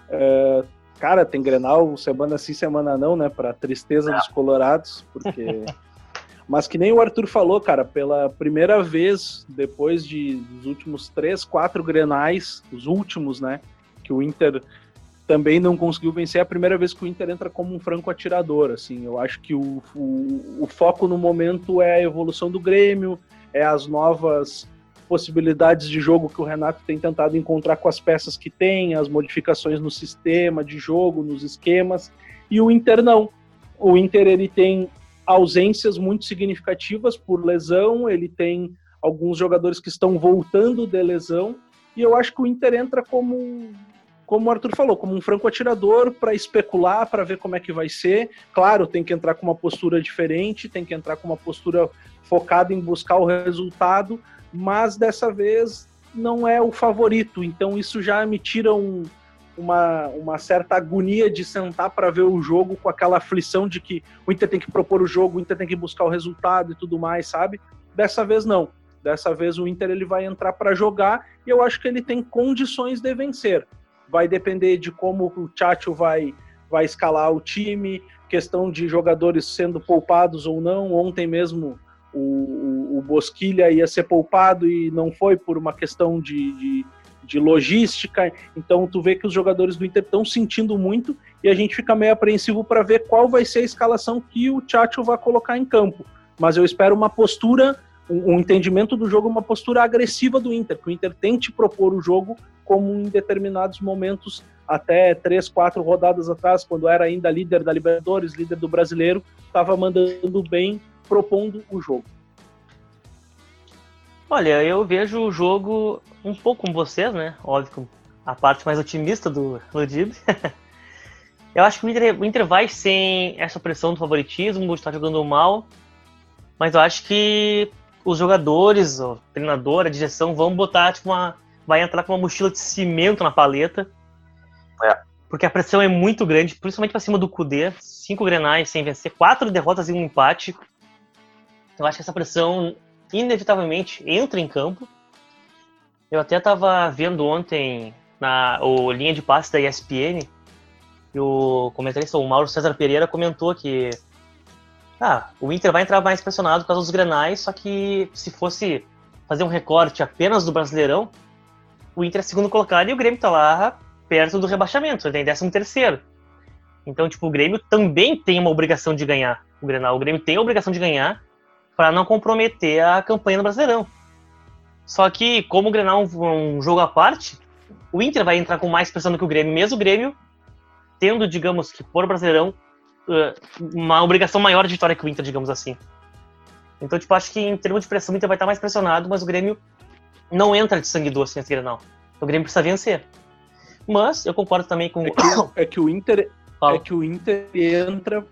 É, 0.09 0.65
cara, 0.99 1.25
tem 1.25 1.43
Grenal 1.43 1.97
semana 1.97 2.37
sim, 2.37 2.53
semana 2.53 2.99
não, 2.99 3.17
né? 3.17 3.29
Pra 3.29 3.53
tristeza 3.53 4.13
dos 4.13 4.29
colorados, 4.29 5.07
porque. 5.13 5.65
Mas 6.49 6.69
que 6.69 6.79
nem 6.79 6.93
o 6.93 7.01
Arthur 7.01 7.27
falou, 7.27 7.61
cara, 7.61 7.85
pela 7.85 8.29
primeira 8.29 8.83
vez, 8.83 9.45
depois 9.49 10.07
de 10.07 10.37
dos 10.37 10.67
últimos 10.67 11.09
três, 11.09 11.45
quatro 11.45 11.83
Grenais, 11.83 12.63
os 12.73 12.87
últimos, 12.87 13.41
né? 13.41 13.61
Que 14.05 14.13
o 14.13 14.23
Inter 14.23 14.63
também 15.27 15.59
não 15.59 15.77
conseguiu 15.77 16.13
vencer. 16.13 16.39
É 16.39 16.43
a 16.43 16.47
primeira 16.47 16.79
vez 16.79 16.93
que 16.93 17.05
o 17.05 17.07
Inter 17.07 17.31
entra 17.31 17.51
como 17.51 17.75
um 17.75 17.81
franco 17.81 18.11
atirador. 18.11 18.71
Assim, 18.71 19.05
eu 19.05 19.19
acho 19.19 19.41
que 19.41 19.55
o, 19.55 19.83
o, 19.95 20.59
o 20.61 20.67
foco 20.69 21.09
no 21.09 21.19
momento 21.19 21.83
é 21.83 21.97
a 21.97 22.03
evolução 22.03 22.49
do 22.49 22.61
Grêmio, 22.61 23.19
é 23.53 23.65
as 23.65 23.89
novas 23.89 24.69
possibilidades 25.09 25.89
de 25.89 26.01
jogo 26.01 26.29
que 26.29 26.41
o 26.41 26.45
Renato 26.45 26.83
tem 26.87 26.99
tentado 26.99 27.37
encontrar 27.37 27.77
com 27.77 27.89
as 27.89 28.01
peças 28.01 28.37
que 28.37 28.51
tem, 28.51 28.95
as 28.95 29.09
modificações 29.09 29.81
no 29.81 29.91
sistema 29.91 30.65
de 30.65 30.79
jogo, 30.79 31.23
nos 31.23 31.43
esquemas, 31.43 32.13
e 32.51 32.61
o 32.61 32.71
Inter 32.71 33.03
não. 33.03 33.29
O 33.79 33.97
Inter 33.97 34.27
ele 34.27 34.49
tem 34.49 34.89
ausências 35.27 35.99
muito 35.99 36.25
significativas 36.25 37.17
por 37.17 37.45
lesão, 37.45 38.09
ele 38.09 38.29
tem 38.29 38.75
alguns 39.03 39.37
jogadores 39.37 39.81
que 39.81 39.89
estão 39.89 40.19
voltando 40.19 40.87
de 40.87 41.03
lesão, 41.03 41.57
e 41.97 42.03
eu 42.03 42.15
acho 42.15 42.33
que 42.33 42.43
o 42.43 42.47
Inter 42.47 42.75
entra 42.75 43.03
como 43.03 43.75
como 44.27 44.49
o 44.49 44.51
Arthur 44.51 44.75
falou, 44.75 44.97
como 44.97 45.15
um 45.15 45.21
franco 45.21 45.47
atirador 45.47 46.11
para 46.11 46.35
especular, 46.35 47.09
para 47.09 47.23
ver 47.23 47.39
como 47.39 47.55
é 47.55 47.61
que 47.61 47.73
vai 47.73 47.89
ser. 47.89 48.29
Claro, 48.53 48.85
tem 48.85 49.05
que 49.05 49.13
entrar 49.13 49.35
com 49.35 49.47
uma 49.47 49.55
postura 49.55 50.03
diferente, 50.03 50.69
tem 50.69 50.85
que 50.85 50.93
entrar 50.93 51.17
com 51.17 51.29
uma 51.29 51.37
postura 51.37 51.89
focada 52.25 52.75
em 52.75 52.81
buscar 52.81 53.17
o 53.19 53.25
resultado, 53.25 54.21
mas 54.53 54.97
dessa 54.97 55.33
vez 55.33 55.89
não 56.13 56.47
é 56.47 56.61
o 56.61 56.73
favorito. 56.73 57.45
Então 57.45 57.79
isso 57.79 58.03
já 58.03 58.27
me 58.27 58.37
tira 58.37 58.75
um, 58.75 59.05
uma, 59.57 60.09
uma 60.09 60.39
certa 60.39 60.77
agonia 60.77 61.31
de 61.31 61.45
sentar 61.45 61.91
para 61.91 62.11
ver 62.11 62.23
o 62.23 62.41
jogo 62.43 62.77
com 62.77 62.89
aquela 62.89 63.17
aflição 63.17 63.69
de 63.69 63.81
que 63.81 64.03
o 64.27 64.33
Inter 64.33 64.49
tem 64.49 64.61
que 64.61 64.71
propor 64.71 65.03
o 65.03 65.07
jogo, 65.07 65.39
o 65.39 65.41
Inter 65.41 65.57
tem 65.57 65.67
que 65.67 65.77
buscar 65.77 66.05
o 66.05 66.09
resultado 66.09 66.73
e 66.73 66.75
tudo 66.75 66.99
mais, 66.99 67.27
sabe? 67.27 67.61
Dessa 67.95 68.25
vez 68.25 68.45
não. 68.45 68.69
Dessa 69.03 69.33
vez 69.35 69.59
o 69.59 69.67
Inter 69.67 69.91
ele 69.91 70.05
vai 70.05 70.25
entrar 70.25 70.53
para 70.53 70.75
jogar 70.75 71.27
e 71.47 71.51
eu 71.51 71.63
acho 71.63 71.81
que 71.81 71.89
ele 71.89 72.03
tem 72.03 72.23
condições 72.23 73.01
de 73.01 73.15
vencer. 73.15 73.67
Vai 74.09 74.27
depender 74.27 74.77
de 74.79 74.91
como 74.91 75.33
o 75.37 75.49
Tchatcho 75.49 75.95
vai, 75.95 76.35
vai 76.71 76.85
escalar 76.85 77.33
o 77.33 77.41
time, 77.41 78.03
questão 78.29 78.71
de 78.71 78.89
jogadores 78.89 79.47
sendo 79.47 79.81
poupados 79.81 80.47
ou 80.47 80.61
não. 80.61 80.93
Ontem 80.93 81.27
mesmo 81.27 81.79
o, 82.13 82.99
o, 82.99 83.03
Bosquilha 83.03 83.71
ia 83.71 83.87
ser 83.87 84.05
poupado 84.05 84.69
e 84.69 84.91
não 84.91 85.13
foi 85.13 85.37
por 85.37 85.59
uma 85.59 85.73
questão 85.73 86.21
de, 86.21 86.53
de, 86.59 86.87
de, 87.27 87.39
logística. 87.39 88.33
Então 88.57 88.87
tu 88.87 89.03
vê 89.03 89.15
que 89.15 89.27
os 89.27 89.33
jogadores 89.33 89.77
do 89.77 89.85
Inter 89.85 90.03
estão 90.03 90.25
sentindo 90.25 90.79
muito 90.79 91.17
e 91.43 91.49
a 91.49 91.55
gente 91.55 91.77
fica 91.77 91.95
meio 91.95 92.13
apreensivo 92.13 92.63
para 92.65 92.83
ver 92.83 93.07
qual 93.07 93.29
vai 93.29 93.45
ser 93.45 93.61
a 93.61 93.65
escalação 93.65 94.21
que 94.21 94.51
o 94.51 94.61
Tchatcho 94.61 95.03
vai 95.03 95.19
colocar 95.19 95.59
em 95.59 95.65
campo. 95.65 96.05
Mas 96.39 96.57
eu 96.57 96.65
espero 96.65 96.95
uma 96.95 97.11
postura, 97.11 97.79
um, 98.09 98.35
um 98.35 98.39
entendimento 98.39 98.97
do 98.97 99.09
jogo, 99.09 99.29
uma 99.29 99.43
postura 99.43 99.83
agressiva 99.83 100.39
do 100.39 100.53
Inter, 100.53 100.79
que 100.79 100.89
o 100.89 100.91
Inter 100.91 101.15
tente 101.15 101.51
propor 101.51 101.95
o 101.95 102.01
jogo 102.01 102.37
como 102.65 102.93
em 102.93 103.05
determinados 103.05 103.81
momentos 103.81 104.43
até 104.67 105.15
três, 105.15 105.49
quatro 105.49 105.81
rodadas 105.83 106.29
atrás, 106.29 106.65
quando 106.65 106.89
era 106.89 107.05
ainda 107.05 107.31
líder 107.31 107.63
da 107.63 107.73
Libertadores, 107.73 108.35
líder 108.35 108.57
do 108.57 108.67
Brasileiro, 108.67 109.23
estava 109.47 109.77
mandando 109.77 110.43
bem 110.43 110.81
propondo 111.09 111.63
o 111.71 111.81
jogo? 111.81 112.05
Olha, 114.29 114.63
eu 114.63 114.85
vejo 114.85 115.21
o 115.21 115.31
jogo 115.31 116.03
um 116.25 116.35
pouco 116.35 116.67
com 116.67 116.73
vocês, 116.73 117.15
né? 117.15 117.37
Óbvio, 117.45 117.89
a 118.25 118.35
parte 118.35 118.67
mais 118.67 118.79
otimista 118.79 119.31
do 119.31 119.61
Ludib. 119.73 120.13
eu 121.55 121.63
acho 121.63 121.79
que 121.79 121.87
o 121.87 121.89
Inter, 121.89 122.21
o 122.21 122.25
Inter 122.25 122.45
vai 122.45 122.69
sem 122.69 123.41
essa 123.41 123.61
pressão 123.61 123.95
do 123.95 123.99
favoritismo, 123.99 124.75
estar 124.75 124.93
jogando 124.93 125.25
mal, 125.25 125.67
mas 126.59 126.75
eu 126.75 126.81
acho 126.81 127.05
que 127.05 127.71
os 128.05 128.19
jogadores, 128.19 128.99
o 128.99 129.19
treinador, 129.33 129.87
a 129.87 129.91
direção 129.91 130.35
vão 130.35 130.55
botar 130.55 130.93
tipo 130.93 131.11
uma. 131.11 131.37
Vai 131.67 131.83
entrar 131.83 132.05
com 132.05 132.13
uma 132.13 132.21
mochila 132.21 132.51
de 132.51 132.59
cimento 132.59 133.25
na 133.25 133.31
paleta. 133.31 133.91
É. 134.85 134.99
Porque 135.29 135.45
a 135.45 135.51
pressão 135.51 135.83
é 135.83 135.89
muito 135.89 136.25
grande, 136.25 136.55
principalmente 136.55 136.93
para 136.93 137.01
cima 137.01 137.19
do 137.19 137.29
Kudê. 137.29 137.73
Cinco 137.81 138.25
grenais 138.25 138.71
sem 138.71 138.85
vencer, 138.85 139.13
quatro 139.13 139.51
derrotas 139.51 139.89
e 139.89 139.93
um 139.93 140.05
empate. 140.05 140.55
Eu 141.77 141.85
acho 141.85 141.99
que 141.99 142.03
essa 142.03 142.13
pressão 142.13 142.77
inevitavelmente 143.13 144.03
entra 144.07 144.41
em 144.41 144.49
campo. 144.49 144.89
Eu 146.11 146.21
até 146.21 146.37
estava 146.37 146.89
vendo 146.91 147.25
ontem 147.27 147.95
na 148.21 148.59
o 148.63 148.91
linha 148.93 149.13
de 149.13 149.21
passe 149.21 149.53
da 149.53 149.61
ESPN 149.61 150.27
E 151.15 151.21
o 151.21 151.71
comentarista, 151.75 152.17
o 152.17 152.27
Mauro 152.27 152.49
César 152.49 152.75
Pereira, 152.75 153.07
comentou 153.07 153.55
que 153.55 153.91
ah, 155.01 155.31
o 155.41 155.53
Inter 155.53 155.73
vai 155.73 155.83
entrar 155.83 156.01
mais 156.01 156.21
pressionado 156.21 156.65
por 156.65 156.69
causa 156.69 156.81
dos 156.81 156.91
grenais, 156.91 157.41
só 157.41 157.53
que 157.53 158.11
se 158.15 158.31
fosse 158.31 158.85
fazer 159.29 159.45
um 159.45 159.49
recorte 159.49 160.03
apenas 160.03 160.45
do 160.45 160.53
Brasileirão, 160.53 161.11
o 161.95 162.05
Inter 162.05 162.21
é 162.21 162.23
segundo 162.23 162.49
colocado 162.49 162.89
e 162.89 162.93
o 162.93 162.97
Grêmio 162.97 163.21
tá 163.21 163.31
lá 163.31 163.79
perto 164.09 164.39
do 164.39 164.47
rebaixamento, 164.47 165.07
ele 165.07 165.13
tem 165.13 165.25
décimo 165.25 165.51
terceiro. 165.51 166.01
Então, 166.87 167.09
tipo, 167.09 167.27
o 167.27 167.31
Grêmio 167.31 167.59
também 167.59 168.17
tem 168.17 168.39
uma 168.39 168.51
obrigação 168.51 168.95
de 168.95 169.05
ganhar 169.05 169.45
o 169.61 169.67
Grenal. 169.67 169.97
O 169.97 169.99
Grêmio 169.99 170.21
tem 170.21 170.37
a 170.37 170.41
obrigação 170.41 170.73
de 170.73 170.79
ganhar 170.79 171.21
para 171.77 171.93
não 171.93 172.05
comprometer 172.05 172.83
a 172.83 173.03
campanha 173.03 173.37
no 173.37 173.43
Brasileirão. 173.43 173.87
Só 174.85 175.09
que, 175.11 175.43
como 175.45 175.69
o 175.69 175.73
Grenal 175.73 176.03
é 176.03 176.07
um, 176.07 176.57
um 176.57 176.63
jogo 176.63 176.81
à 176.81 176.87
parte, 176.87 177.39
o 177.93 178.01
Inter 178.01 178.25
vai 178.25 178.37
entrar 178.39 178.59
com 178.59 178.69
mais 178.69 178.91
pressão 178.91 179.13
do 179.13 179.19
que 179.19 179.25
o 179.25 179.29
Grêmio, 179.29 179.53
mesmo 179.53 179.77
o 179.77 179.79
Grêmio 179.79 180.17
tendo, 180.99 181.29
digamos 181.29 181.71
que, 181.73 181.85
por 181.85 182.07
Brasileirão, 182.07 182.55
uma 183.61 184.03
obrigação 184.03 184.41
maior 184.41 184.67
de 184.67 184.73
vitória 184.73 184.97
que 184.97 185.05
o 185.05 185.09
Inter, 185.09 185.25
digamos 185.25 185.51
assim. 185.51 185.77
Então, 186.81 186.99
tipo, 186.99 187.13
acho 187.15 187.31
que 187.31 187.41
em 187.41 187.57
termos 187.57 187.83
de 187.83 187.89
pressão, 187.89 188.15
o 188.15 188.17
Inter 188.17 188.29
vai 188.29 188.37
estar 188.37 188.47
mais 188.47 188.59
pressionado, 188.59 189.09
mas 189.09 189.23
o 189.23 189.27
Grêmio 189.27 189.59
não 190.31 190.55
entra 190.55 190.81
de 190.81 190.87
sangue 190.87 191.11
doce 191.11 191.37
nesse 191.37 191.49
Grenal. 191.49 191.81
O 192.21 192.27
Grêmio 192.27 192.45
precisa 192.45 192.63
vencer. 192.63 193.05
Mas 193.87 194.27
eu 194.27 194.35
concordo 194.35 194.67
também 194.67 194.91
com 194.91 195.07
é 195.07 195.11
que, 195.11 195.61
é 195.61 195.65
que 195.67 195.81
o 195.81 195.89
Inter 195.89 196.31
Fala. 196.59 196.77
é 196.77 196.79
que 196.79 196.93
o 196.93 197.05
Inter 197.05 197.47
entra 197.55 198.27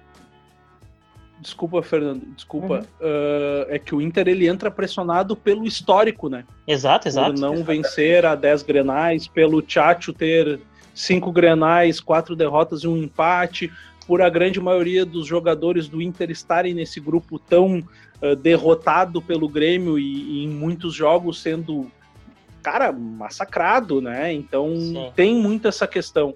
Desculpa, 1.44 1.82
Fernando, 1.82 2.22
desculpa. 2.34 2.86
Uhum. 2.98 3.06
Uh, 3.06 3.66
é 3.68 3.78
que 3.78 3.94
o 3.94 4.00
Inter 4.00 4.28
ele 4.28 4.48
entra 4.48 4.70
pressionado 4.70 5.36
pelo 5.36 5.66
histórico, 5.66 6.30
né? 6.30 6.46
Exato, 6.66 7.06
exato. 7.06 7.34
Por 7.34 7.38
não 7.38 7.52
exato. 7.52 7.66
vencer 7.66 8.24
a 8.24 8.34
10 8.34 8.62
grenais, 8.62 9.28
pelo 9.28 9.60
Tchatcho 9.60 10.14
ter 10.14 10.58
cinco 10.94 11.30
grenais, 11.30 12.00
quatro 12.00 12.34
derrotas 12.34 12.80
e 12.80 12.88
um 12.88 12.96
empate, 12.96 13.70
por 14.06 14.22
a 14.22 14.30
grande 14.30 14.58
maioria 14.58 15.04
dos 15.04 15.26
jogadores 15.26 15.86
do 15.86 16.00
Inter 16.00 16.30
estarem 16.30 16.72
nesse 16.72 16.98
grupo 16.98 17.38
tão 17.38 17.80
uh, 18.22 18.34
derrotado 18.34 19.20
pelo 19.20 19.46
Grêmio 19.46 19.98
e, 19.98 20.40
e, 20.40 20.44
em 20.44 20.48
muitos 20.48 20.94
jogos 20.94 21.42
sendo, 21.42 21.90
cara, 22.62 22.90
massacrado, 22.90 24.00
né? 24.00 24.32
Então 24.32 24.74
Sim. 24.78 25.12
tem 25.14 25.34
muito 25.34 25.68
essa 25.68 25.86
questão. 25.86 26.34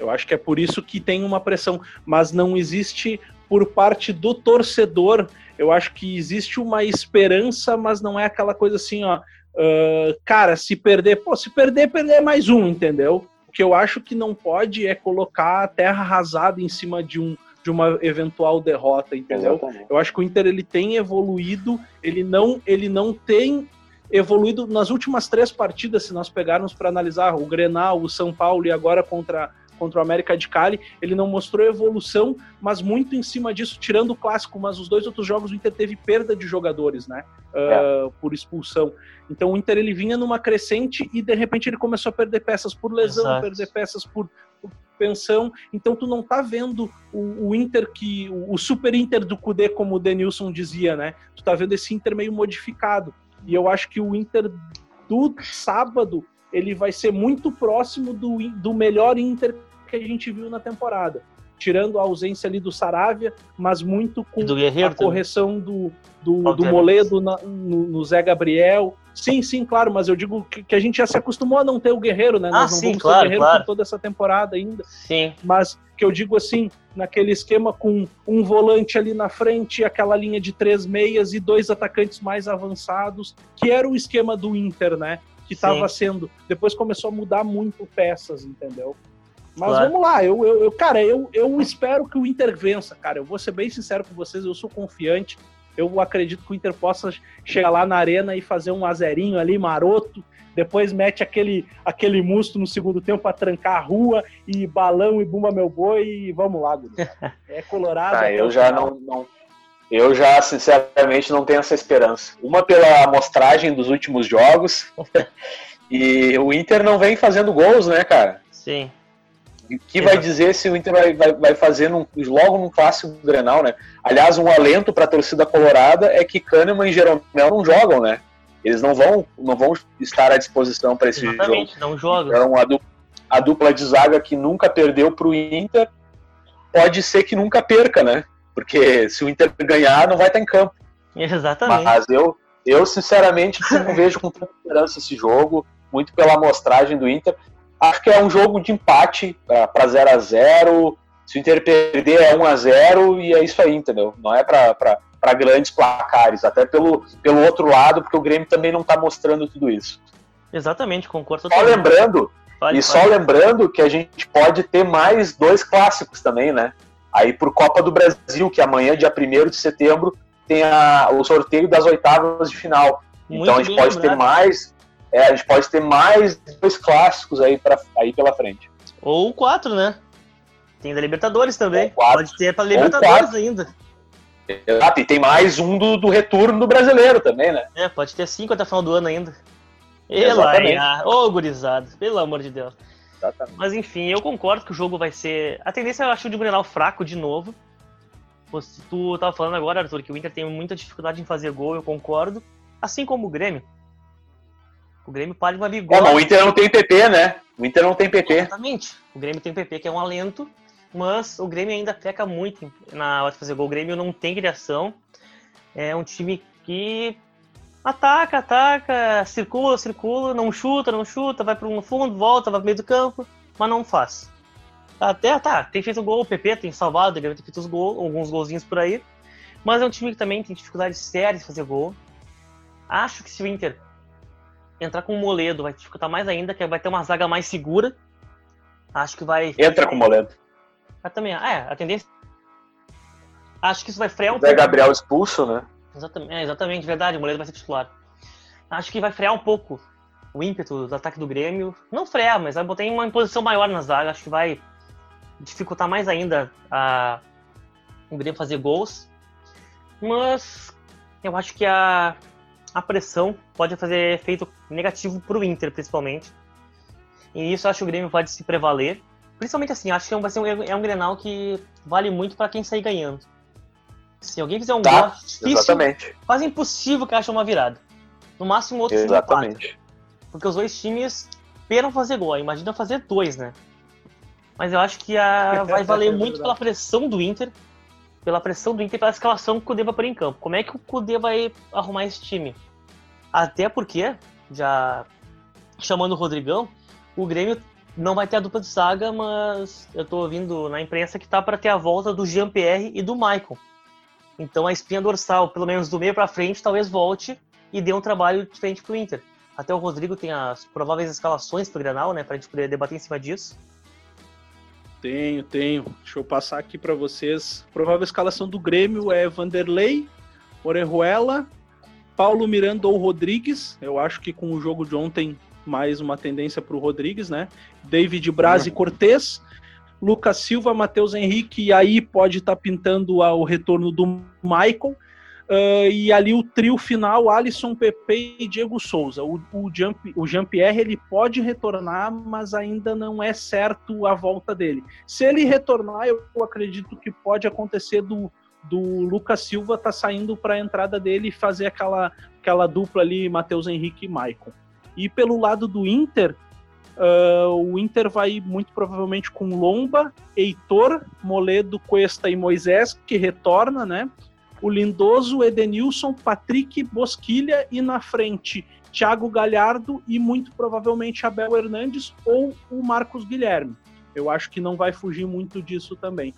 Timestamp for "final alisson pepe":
336.76-338.34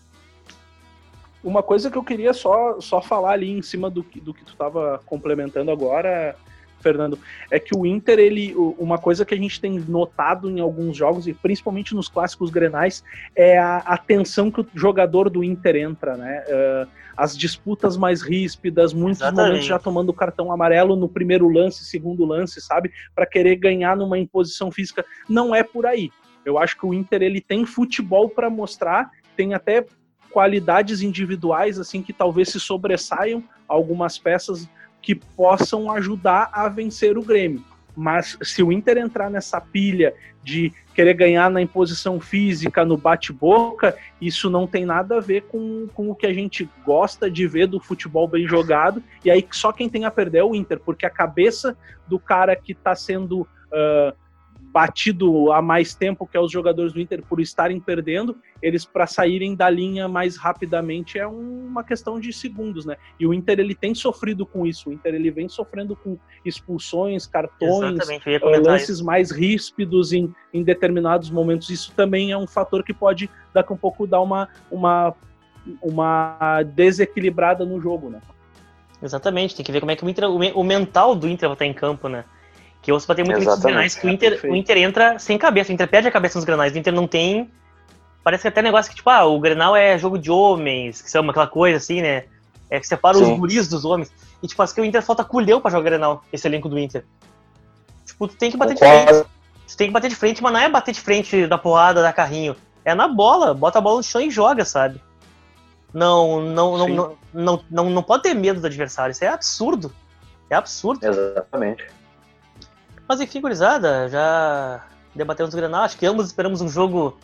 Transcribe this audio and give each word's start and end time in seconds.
Uma 1.42 1.62
coisa 1.62 1.90
que 1.90 1.96
eu 1.96 2.04
queria 2.04 2.32
só, 2.32 2.80
só 2.80 3.00
falar 3.00 3.32
ali 3.32 3.50
em 3.50 3.62
cima 3.62 3.88
do, 3.90 4.02
do 4.02 4.34
que 4.34 4.44
tu 4.44 4.52
estava 4.52 5.00
complementando 5.06 5.70
agora, 5.70 6.36
Fernando, 6.80 7.18
é 7.50 7.60
que 7.60 7.76
o 7.76 7.86
Inter, 7.86 8.18
ele, 8.18 8.54
uma 8.78 8.98
coisa 8.98 9.24
que 9.24 9.34
a 9.34 9.36
gente 9.36 9.60
tem 9.60 9.78
notado 9.78 10.50
em 10.50 10.60
alguns 10.60 10.96
jogos, 10.96 11.26
e 11.26 11.34
principalmente 11.34 11.94
nos 11.94 12.08
clássicos 12.08 12.50
grenais, 12.50 13.04
é 13.36 13.58
a 13.58 13.78
atenção 13.78 14.50
que 14.50 14.60
o 14.60 14.66
jogador 14.74 15.30
do 15.30 15.44
Inter 15.44 15.76
entra, 15.76 16.16
né? 16.16 16.44
Uh, 16.48 16.88
as 17.16 17.36
disputas 17.36 17.96
mais 17.96 18.22
ríspidas, 18.22 18.94
muitos 18.94 19.20
Exatamente. 19.20 19.46
momentos 19.46 19.66
já 19.66 19.78
tomando 19.78 20.12
cartão 20.12 20.50
amarelo 20.50 20.96
no 20.96 21.08
primeiro 21.08 21.48
lance, 21.48 21.84
segundo 21.84 22.24
lance, 22.24 22.60
sabe? 22.60 22.90
Para 23.14 23.26
querer 23.26 23.56
ganhar 23.56 23.96
numa 23.96 24.18
imposição 24.18 24.70
física. 24.70 25.04
Não 25.28 25.54
é 25.54 25.62
por 25.62 25.84
aí. 25.84 26.10
Eu 26.44 26.56
acho 26.58 26.78
que 26.78 26.86
o 26.86 26.94
Inter 26.94 27.22
ele 27.22 27.40
tem 27.40 27.66
futebol 27.66 28.28
para 28.28 28.48
mostrar, 28.48 29.10
tem 29.36 29.52
até 29.52 29.84
qualidades 30.30 31.02
individuais 31.02 31.78
assim 31.78 32.02
que 32.02 32.12
talvez 32.12 32.48
se 32.48 32.60
sobressaiam 32.60 33.42
algumas 33.68 34.18
peças 34.18 34.68
que 35.02 35.14
possam 35.14 35.90
ajudar 35.90 36.50
a 36.52 36.68
vencer 36.68 37.16
o 37.16 37.22
Grêmio. 37.22 37.64
Mas 37.96 38.38
se 38.42 38.62
o 38.62 38.70
Inter 38.70 38.98
entrar 38.98 39.30
nessa 39.30 39.60
pilha 39.60 40.14
de 40.42 40.72
querer 40.94 41.14
ganhar 41.14 41.50
na 41.50 41.60
imposição 41.60 42.20
física, 42.20 42.84
no 42.84 42.96
bate-boca, 42.96 43.96
isso 44.20 44.48
não 44.48 44.66
tem 44.66 44.84
nada 44.84 45.16
a 45.16 45.20
ver 45.20 45.42
com, 45.42 45.86
com 45.92 46.10
o 46.10 46.14
que 46.14 46.26
a 46.26 46.32
gente 46.32 46.68
gosta 46.84 47.30
de 47.30 47.46
ver 47.46 47.66
do 47.66 47.80
futebol 47.80 48.26
bem 48.26 48.46
jogado. 48.46 49.02
E 49.24 49.30
aí 49.30 49.46
só 49.50 49.72
quem 49.72 49.88
tem 49.88 50.04
a 50.04 50.10
perder 50.10 50.38
é 50.38 50.44
o 50.44 50.54
Inter, 50.54 50.80
porque 50.80 51.04
a 51.04 51.10
cabeça 51.10 51.76
do 52.06 52.18
cara 52.18 52.56
que 52.56 52.72
está 52.72 52.94
sendo 52.94 53.42
uh, 53.42 54.14
batido 54.72 55.52
há 55.52 55.60
mais 55.60 55.94
tempo, 55.94 56.26
que 56.26 56.36
é 56.36 56.40
os 56.40 56.50
jogadores 56.50 56.92
do 56.92 57.00
Inter, 57.00 57.22
por 57.22 57.40
estarem 57.40 57.80
perdendo, 57.80 58.36
eles 58.62 58.84
para 58.84 59.06
saírem 59.06 59.54
da 59.54 59.68
linha 59.68 60.06
mais 60.06 60.36
rapidamente 60.36 61.18
é 61.18 61.26
uma 61.26 61.82
questão 61.82 62.20
de 62.20 62.32
segundos, 62.32 62.84
né? 62.84 62.96
E 63.18 63.26
o 63.26 63.34
Inter 63.34 63.58
ele 63.58 63.74
tem 63.74 63.94
sofrido 63.94 64.46
com 64.46 64.66
isso. 64.66 64.90
O 64.90 64.92
Inter 64.92 65.14
ele 65.14 65.30
vem 65.30 65.48
sofrendo 65.48 65.96
com 65.96 66.16
expulsões, 66.44 67.26
cartões, 67.26 67.98
lances 68.64 68.96
isso. 68.96 69.04
mais 69.04 69.30
ríspidos 69.30 70.12
em, 70.12 70.32
em 70.54 70.62
determinados 70.62 71.30
momentos. 71.30 71.68
Isso 71.68 71.92
também 71.92 72.30
é 72.30 72.38
um 72.38 72.46
fator 72.46 72.84
que 72.84 72.94
pode 72.94 73.28
daqui 73.52 73.72
a 73.72 73.74
um 73.74 73.78
pouco 73.78 74.06
dar 74.06 74.20
uma, 74.20 74.48
uma, 74.70 75.14
uma 75.82 76.62
desequilibrada 76.62 77.64
no 77.64 77.80
jogo, 77.80 78.08
né? 78.08 78.20
Exatamente, 79.02 79.56
tem 79.56 79.64
que 79.64 79.72
ver 79.72 79.80
como 79.80 79.90
é 79.90 79.96
que 79.96 80.04
o, 80.04 80.08
Inter, 80.08 80.28
o 80.28 80.62
mental 80.62 81.14
do 81.16 81.26
Inter 81.26 81.48
vai 81.48 81.54
estar 81.54 81.66
em 81.66 81.72
campo, 81.72 82.06
né? 82.08 82.24
Que 82.82 82.92
você 82.92 83.06
vai 83.06 83.16
ter 83.16 83.24
muito 83.24 83.38
nesses 83.38 83.60
granais 83.60 83.94
que 83.94 84.06
o 84.06 84.10
Inter, 84.10 84.40
o 84.44 84.56
Inter 84.56 84.78
entra 84.78 85.18
sem 85.18 85.36
cabeça, 85.36 85.70
o 85.70 85.74
Inter 85.74 85.88
perde 85.88 86.08
a 86.08 86.10
cabeça 86.10 86.38
nos 86.38 86.44
granais, 86.44 86.74
o 86.74 86.78
Inter 86.78 86.92
não 86.92 87.06
tem. 87.06 87.50
Parece 88.22 88.42
que 88.42 88.48
até 88.48 88.62
negócio 88.62 88.90
que, 88.90 88.96
tipo, 88.96 89.08
ah, 89.10 89.24
o 89.24 89.38
Grenal 89.40 89.74
é 89.74 89.96
jogo 89.98 90.18
de 90.18 90.30
homens, 90.30 91.00
que 91.00 91.10
chama 91.10 91.30
aquela 91.30 91.46
coisa 91.46 91.78
assim, 91.78 92.02
né? 92.02 92.24
É 92.68 92.78
que 92.78 92.86
separa 92.86 93.16
Sim. 93.16 93.32
os 93.32 93.38
guris 93.38 93.68
dos 93.68 93.84
homens. 93.84 94.12
E, 94.42 94.46
tipo, 94.46 94.62
acho 94.62 94.74
que 94.74 94.80
o 94.80 94.84
Inter 94.84 95.02
falta 95.02 95.24
culhão 95.24 95.60
pra 95.60 95.70
jogar 95.70 95.90
Grenal, 95.90 96.22
esse 96.32 96.46
elenco 96.46 96.68
do 96.68 96.78
Inter. 96.78 97.04
Tipo, 98.04 98.28
tu 98.28 98.36
tem 98.36 98.50
que 98.50 98.56
bater 98.56 98.74
Concordo. 98.74 99.06
de 99.06 99.06
frente. 99.06 99.28
Tu 99.68 99.76
tem 99.76 99.86
que 99.86 99.92
bater 99.92 100.08
de 100.08 100.16
frente, 100.16 100.42
mas 100.42 100.52
não 100.52 100.60
é 100.60 100.68
bater 100.68 100.92
de 100.92 101.00
frente 101.00 101.46
da 101.46 101.56
porrada, 101.56 102.02
da 102.02 102.12
carrinho. 102.12 102.56
É 102.84 102.94
na 102.94 103.08
bola, 103.08 103.54
bota 103.54 103.78
a 103.78 103.80
bola 103.80 103.98
no 103.98 104.02
chão 104.02 104.20
e 104.20 104.30
joga, 104.30 104.64
sabe? 104.64 105.00
Não, 105.92 106.40
não, 106.40 106.78
não, 106.78 106.88
não, 106.88 107.18
não, 107.32 107.64
não, 107.70 107.90
não 107.90 108.02
pode 108.02 108.22
ter 108.22 108.34
medo 108.34 108.60
do 108.60 108.66
adversário. 108.66 109.12
Isso 109.12 109.24
é 109.24 109.28
absurdo. 109.28 109.92
É 110.48 110.54
absurdo. 110.54 111.04
Exatamente. 111.04 111.86
Mas 113.10 113.20
enfim, 113.20 113.40
gurizada, 113.40 114.08
já 114.08 114.84
debatemos 115.12 115.52
o 115.52 115.56
Grenal. 115.56 115.82
Acho 115.82 115.98
que 115.98 116.06
ambos 116.06 116.26
esperamos 116.26 116.60
um 116.60 116.68
jogo 116.68 117.18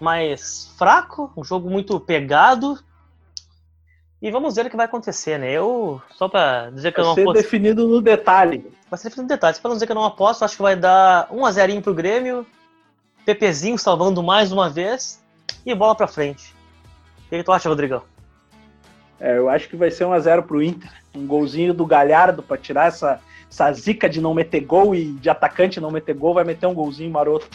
mais 0.00 0.74
fraco, 0.76 1.32
um 1.36 1.44
jogo 1.44 1.70
muito 1.70 2.00
pegado. 2.00 2.76
E 4.20 4.28
vamos 4.28 4.56
ver 4.56 4.66
o 4.66 4.70
que 4.70 4.76
vai 4.76 4.86
acontecer, 4.86 5.38
né? 5.38 5.52
Eu, 5.52 6.02
só 6.16 6.28
pra 6.28 6.70
dizer 6.70 6.90
que 6.90 7.00
vai 7.00 7.04
eu 7.04 7.06
não 7.06 7.12
aposto. 7.12 7.26
Vai 7.26 7.36
ser 7.36 7.42
definido 7.44 7.86
no 7.86 8.02
detalhe. 8.02 8.72
Vai 8.90 8.98
ser 8.98 9.08
definido 9.08 9.22
no 9.22 9.36
detalhe. 9.36 9.54
Só 9.54 9.60
pra 9.60 9.68
não 9.68 9.76
dizer 9.76 9.86
que 9.86 9.92
eu 9.92 9.94
não 9.94 10.04
aposto, 10.04 10.44
acho 10.44 10.56
que 10.56 10.62
vai 10.62 10.74
dar 10.74 11.28
1x0 11.28 11.80
pro 11.80 11.94
Grêmio. 11.94 12.44
Pepezinho 13.24 13.78
salvando 13.78 14.24
mais 14.24 14.50
uma 14.50 14.68
vez. 14.68 15.22
E 15.64 15.72
bola 15.76 15.94
pra 15.94 16.08
frente. 16.08 16.56
O 17.26 17.30
que 17.30 17.44
tu 17.44 17.52
acha, 17.52 17.68
Rodrigão? 17.68 18.02
É, 19.20 19.38
eu 19.38 19.48
acho 19.48 19.68
que 19.68 19.76
vai 19.76 19.92
ser 19.92 20.06
1x0 20.06 20.42
pro 20.42 20.60
Inter. 20.60 20.90
Um 21.14 21.24
golzinho 21.24 21.72
do 21.72 21.86
Galhardo 21.86 22.42
pra 22.42 22.58
tirar 22.58 22.88
essa 22.88 23.20
essa 23.50 23.72
zica 23.72 24.08
de 24.08 24.20
não 24.20 24.32
meter 24.32 24.60
gol 24.60 24.94
e 24.94 25.12
de 25.12 25.28
atacante 25.28 25.80
não 25.80 25.90
meter 25.90 26.14
gol, 26.14 26.34
vai 26.34 26.44
meter 26.44 26.66
um 26.66 26.74
golzinho 26.74 27.10
maroto. 27.10 27.48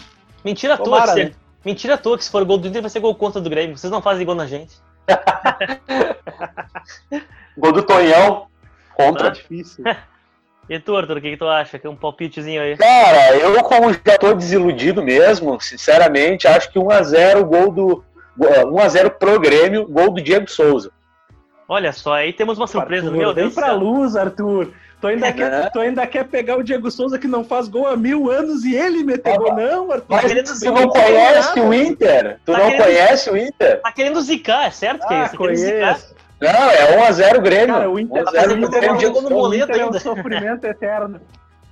Mentira 0.43 0.78
Tomara, 0.78 1.06
tua, 1.06 1.16
que 1.16 1.24
né? 1.24 1.32
Mentira 1.64 1.93
à 1.96 1.98
toa 1.98 2.18
que 2.18 2.24
se 2.24 2.30
for 2.30 2.46
gol 2.46 2.60
do 2.60 2.68
Inter 2.68 2.82
vai 2.82 2.91
ser 2.91 3.00
gol 3.00 3.16
contra 3.16 3.41
do 3.41 3.50
Grêmio. 3.50 3.76
Vocês 3.76 3.89
não 3.89 4.02
fazem 4.02 4.26
gol 4.26 4.36
na 4.36 4.46
gente. 4.46 4.76
gol 7.58 7.72
do 7.72 7.82
Tonhão 7.82 8.48
contra. 8.96 9.26
Tá 9.26 9.30
difícil. 9.32 9.84
E 10.68 10.80
tu, 10.80 10.98
Arthur, 10.98 11.18
o 11.18 11.22
que, 11.22 11.30
que, 11.30 11.38
tu 11.38 11.48
acha? 11.48 11.78
Que 11.78 11.86
é 11.86 11.89
um 11.91 11.96
palpitezinho 11.96 12.60
aí. 12.60 12.76
Cara, 12.76 13.38
eu 13.38 13.62
como 13.62 13.93
já 13.93 14.18
tô 14.18 14.34
desiludido 14.34 15.04
mesmo, 15.04 15.62
sinceramente, 15.62 16.48
acho 16.48 16.72
que 16.72 16.80
1x0 16.80 17.43
gol 17.43 17.72
do. 17.72 18.04
1x0 18.36 19.12
pro 19.12 19.39
Grêmio, 19.39 19.88
gol 19.88 20.12
do 20.12 20.20
Diego 20.20 20.50
Souza. 20.50 20.91
Olha 21.70 21.93
só, 21.93 22.16
aí 22.16 22.34
temos 22.34 22.58
uma 22.58 22.66
surpresa, 22.66 23.06
Arthur, 23.06 23.16
meu 23.16 23.32
Deus. 23.32 23.54
Vem 23.54 23.64
pra 23.64 23.74
luz, 23.74 24.16
Arthur. 24.16 24.74
Tu 25.06 25.10
ainda, 25.10 25.28
é. 25.28 25.34
quer, 25.34 25.70
tu 25.72 25.80
ainda 25.80 26.08
quer 26.08 26.24
pegar 26.26 26.58
o 26.58 26.64
Diego 26.64 26.89
Souza 26.89 27.20
que 27.20 27.28
não 27.28 27.43
faz 27.43 27.68
gol 27.68 27.88
há 27.88 27.95
mil 27.95 28.32
anos 28.32 28.66
e 28.66 28.76
ele 28.76 29.03
meter 29.03 29.34
ah, 29.34 29.38
gol, 29.38 29.56
não, 29.56 29.91
Arthur? 29.91 30.06
Mas 30.10 30.60
tu 30.60 30.72
não 30.72 30.89
conhece 30.89 31.60
o 31.60 31.74
Inter? 31.74 32.39
Tu 32.43 32.51
tá 32.51 32.58
não 32.58 32.72
querendo, 32.72 32.84
conhece 32.84 33.30
o 33.30 33.38
Inter? 33.38 33.82
Tá 33.82 33.91
querendo 33.91 34.22
zicar, 34.22 34.66
é 34.66 34.72
certo 34.72 35.08
que 35.08 35.14
é 35.14 35.18
ah, 35.18 35.24
isso? 35.26 35.32
Tá 35.32 35.38
conheço. 35.38 36.16
Não, 36.41 36.49
é 36.49 37.12
1x0 37.12 37.39
Grêmio. 37.39 37.76
Cara, 37.76 37.89
o 37.89 37.99
Inter, 37.99 38.24
1 38.24 38.32
0 38.32 38.53
o 38.53 38.58
Inter, 38.66 38.84
é, 38.84 38.91
um, 38.91 38.97
Diego 38.97 39.22
no 39.22 39.36
o 39.38 39.53
Inter 39.53 39.80
é 39.80 39.86
um 39.86 39.93
sofrimento 39.93 40.66
eterno. 40.66 41.22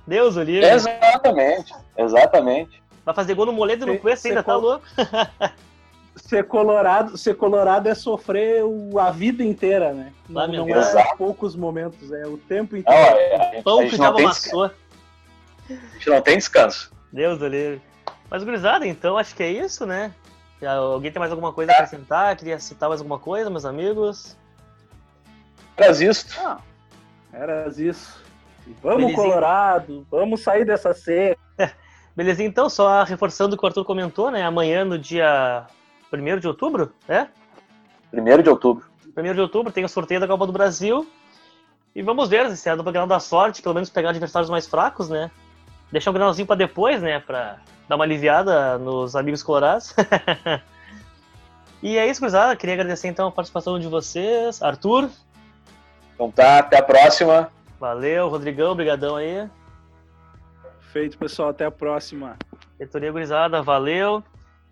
Deus, 0.06 0.36
o 0.36 0.42
livre. 0.42 0.68
Exatamente, 0.68 1.74
exatamente. 1.98 2.82
Vai 3.04 3.14
fazer 3.16 3.34
gol 3.34 3.46
no 3.46 3.52
Moledo 3.52 3.84
e 3.84 3.88
não 3.88 3.96
conhece 3.98 4.28
ainda, 4.28 4.44
tá 4.44 4.54
louco? 4.54 4.84
ser 6.16 6.44
colorado, 6.44 7.16
ser 7.18 7.36
colorado 7.36 7.88
é 7.88 7.94
sofrer 7.94 8.62
a 9.00 9.10
vida 9.10 9.42
inteira, 9.42 9.92
né? 9.92 10.12
Não, 10.28 10.46
não 10.46 10.68
é 10.68 11.16
poucos 11.16 11.56
momentos, 11.56 12.12
é 12.12 12.26
o 12.26 12.38
tempo 12.38 12.76
inteiro. 12.76 13.00
Não, 13.00 13.18
é, 13.18 13.62
Pão 13.62 13.88
que 13.88 13.96
já 13.96 14.08
amassou. 14.08 14.64
A 15.68 15.74
gente 15.94 16.08
não 16.08 16.20
tem 16.20 16.36
descanso. 16.36 16.92
Deus 17.12 17.38
do 17.38 17.46
livre. 17.46 17.80
Mas, 18.30 18.42
gurizada, 18.42 18.86
então 18.86 19.16
acho 19.16 19.34
que 19.34 19.42
é 19.42 19.50
isso, 19.50 19.86
né? 19.86 20.12
Alguém 20.66 21.12
tem 21.12 21.20
mais 21.20 21.30
alguma 21.30 21.52
coisa 21.52 21.72
a 21.72 21.74
acrescentar? 21.74 22.36
Queria 22.36 22.58
citar 22.58 22.88
mais 22.88 23.00
alguma 23.00 23.18
coisa, 23.18 23.50
meus 23.50 23.64
amigos? 23.64 24.36
Era 25.76 25.90
isso. 25.90 26.26
Ah, 26.40 26.58
era 27.32 27.68
isso. 27.76 28.22
Vamos, 28.82 28.98
Belezinha. 28.98 29.16
Colorado, 29.16 30.06
vamos 30.10 30.42
sair 30.42 30.64
dessa 30.64 30.94
seca. 30.94 31.38
Beleza, 32.16 32.42
então, 32.42 32.70
só 32.70 33.02
reforçando 33.02 33.54
o 33.54 33.58
que 33.58 33.64
o 33.64 33.66
Arthur 33.66 33.84
comentou, 33.84 34.30
né? 34.30 34.42
Amanhã, 34.42 34.84
no 34.84 34.98
dia 34.98 35.66
1 36.20 36.38
de 36.38 36.48
outubro, 36.48 36.92
é? 37.08 37.26
1 38.12 38.42
de 38.42 38.48
outubro. 38.48 38.84
1 39.16 39.34
de 39.34 39.40
outubro 39.40 39.72
tem 39.72 39.84
o 39.84 39.88
sorteio 39.88 40.20
da 40.20 40.26
Copa 40.26 40.46
do 40.46 40.52
Brasil. 40.52 41.06
E 41.94 42.02
vamos 42.02 42.28
ver 42.28 42.56
se 42.56 42.68
a 42.68 42.74
dupla 42.74 42.90
Granal 42.90 43.08
da 43.08 43.20
sorte, 43.20 43.62
pelo 43.62 43.74
menos 43.74 43.88
pegar 43.88 44.10
adversários 44.10 44.50
mais 44.50 44.66
fracos, 44.66 45.08
né? 45.08 45.30
Deixar 45.92 46.10
o 46.10 46.12
Granalzinho 46.12 46.46
para 46.46 46.56
depois, 46.56 47.00
né? 47.00 47.20
Pra 47.20 47.58
dar 47.88 47.94
uma 47.94 48.04
aliviada 48.04 48.78
nos 48.78 49.14
amigos 49.14 49.42
colorados. 49.42 49.94
e 51.80 51.96
é 51.96 52.08
isso, 52.08 52.20
cruzada. 52.20 52.56
Queria 52.56 52.74
agradecer 52.74 53.08
então 53.08 53.28
a 53.28 53.32
participação 53.32 53.78
de 53.78 53.86
vocês. 53.86 54.60
Arthur. 54.60 55.08
Então 56.14 56.30
tá, 56.30 56.58
até 56.58 56.78
a 56.78 56.82
próxima. 56.82 57.50
Valeu, 57.78 58.28
Rodrigão, 58.28 58.72
obrigadão 58.72 59.16
aí. 59.16 59.48
Feito, 60.92 61.16
pessoal, 61.16 61.50
até 61.50 61.64
a 61.64 61.70
próxima. 61.70 62.36
Reitoria 62.78 63.12
Gurizada, 63.12 63.62
valeu. 63.62 64.22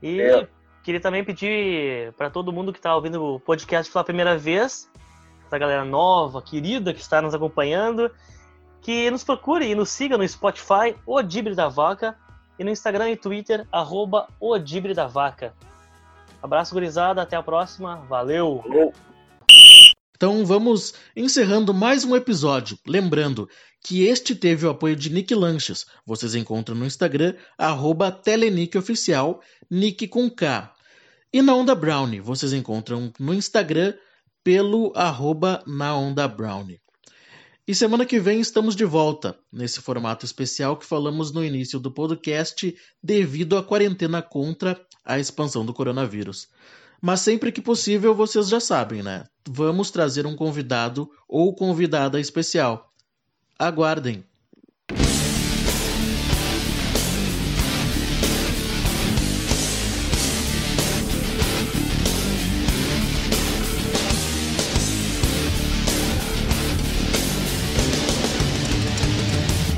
E 0.02 0.20
é. 0.20 0.48
Queria 0.82 1.00
também 1.00 1.24
pedir 1.24 2.12
para 2.14 2.30
todo 2.30 2.52
mundo 2.52 2.72
que 2.72 2.78
está 2.78 2.94
ouvindo 2.94 3.22
o 3.22 3.40
podcast 3.40 3.90
pela 3.92 4.04
primeira 4.04 4.36
vez, 4.36 4.90
essa 5.46 5.58
galera 5.58 5.84
nova, 5.84 6.42
querida, 6.42 6.92
que 6.92 7.00
está 7.00 7.22
nos 7.22 7.34
acompanhando, 7.34 8.10
que 8.80 9.10
nos 9.10 9.22
procure 9.22 9.66
e 9.66 9.74
nos 9.74 9.90
siga 9.90 10.18
no 10.18 10.26
Spotify, 10.26 10.96
O 11.06 11.22
Dibre 11.22 11.54
da 11.54 11.68
Vaca, 11.68 12.16
e 12.58 12.64
no 12.64 12.70
Instagram 12.70 13.10
e 13.10 13.16
Twitter, 13.16 13.66
arroba 13.70 14.28
O 14.40 14.58
Dibre 14.58 14.94
da 14.94 15.06
Vaca. 15.06 15.54
Abraço, 16.42 16.74
gurizada, 16.74 17.22
até 17.22 17.36
a 17.36 17.42
próxima, 17.42 17.96
valeu! 18.08 18.92
Então 20.16 20.44
vamos 20.46 20.94
encerrando 21.16 21.74
mais 21.74 22.04
um 22.04 22.14
episódio. 22.14 22.78
Lembrando 22.86 23.48
que 23.82 24.04
este 24.04 24.34
teve 24.34 24.66
o 24.66 24.70
apoio 24.70 24.94
de 24.94 25.12
Nick 25.12 25.34
Lanches. 25.34 25.84
Vocês 26.06 26.34
encontram 26.34 26.76
no 26.76 26.86
Instagram, 26.86 27.34
arroba 27.58 28.12
TeleNickOficial, 28.12 29.40
Nick 29.68 30.06
com 30.06 30.30
K. 30.30 30.71
E 31.34 31.40
na 31.40 31.54
Onda 31.54 31.74
Brownie, 31.74 32.20
vocês 32.20 32.52
encontram 32.52 33.10
no 33.18 33.32
Instagram 33.32 33.94
pelo 34.44 34.92
arroba 34.94 35.62
na 35.66 35.96
Onda 35.96 36.28
Brownie. 36.28 36.78
E 37.66 37.74
semana 37.74 38.04
que 38.04 38.20
vem 38.20 38.38
estamos 38.38 38.76
de 38.76 38.84
volta, 38.84 39.38
nesse 39.50 39.80
formato 39.80 40.26
especial 40.26 40.76
que 40.76 40.84
falamos 40.84 41.32
no 41.32 41.42
início 41.42 41.80
do 41.80 41.90
podcast, 41.90 42.76
devido 43.02 43.56
à 43.56 43.62
quarentena 43.62 44.20
contra 44.20 44.78
a 45.02 45.18
expansão 45.18 45.64
do 45.64 45.72
coronavírus. 45.72 46.48
Mas 47.00 47.20
sempre 47.20 47.50
que 47.50 47.62
possível, 47.62 48.14
vocês 48.14 48.50
já 48.50 48.60
sabem, 48.60 49.02
né? 49.02 49.24
Vamos 49.48 49.90
trazer 49.90 50.26
um 50.26 50.36
convidado 50.36 51.08
ou 51.26 51.54
convidada 51.54 52.20
especial. 52.20 52.92
Aguardem! 53.58 54.22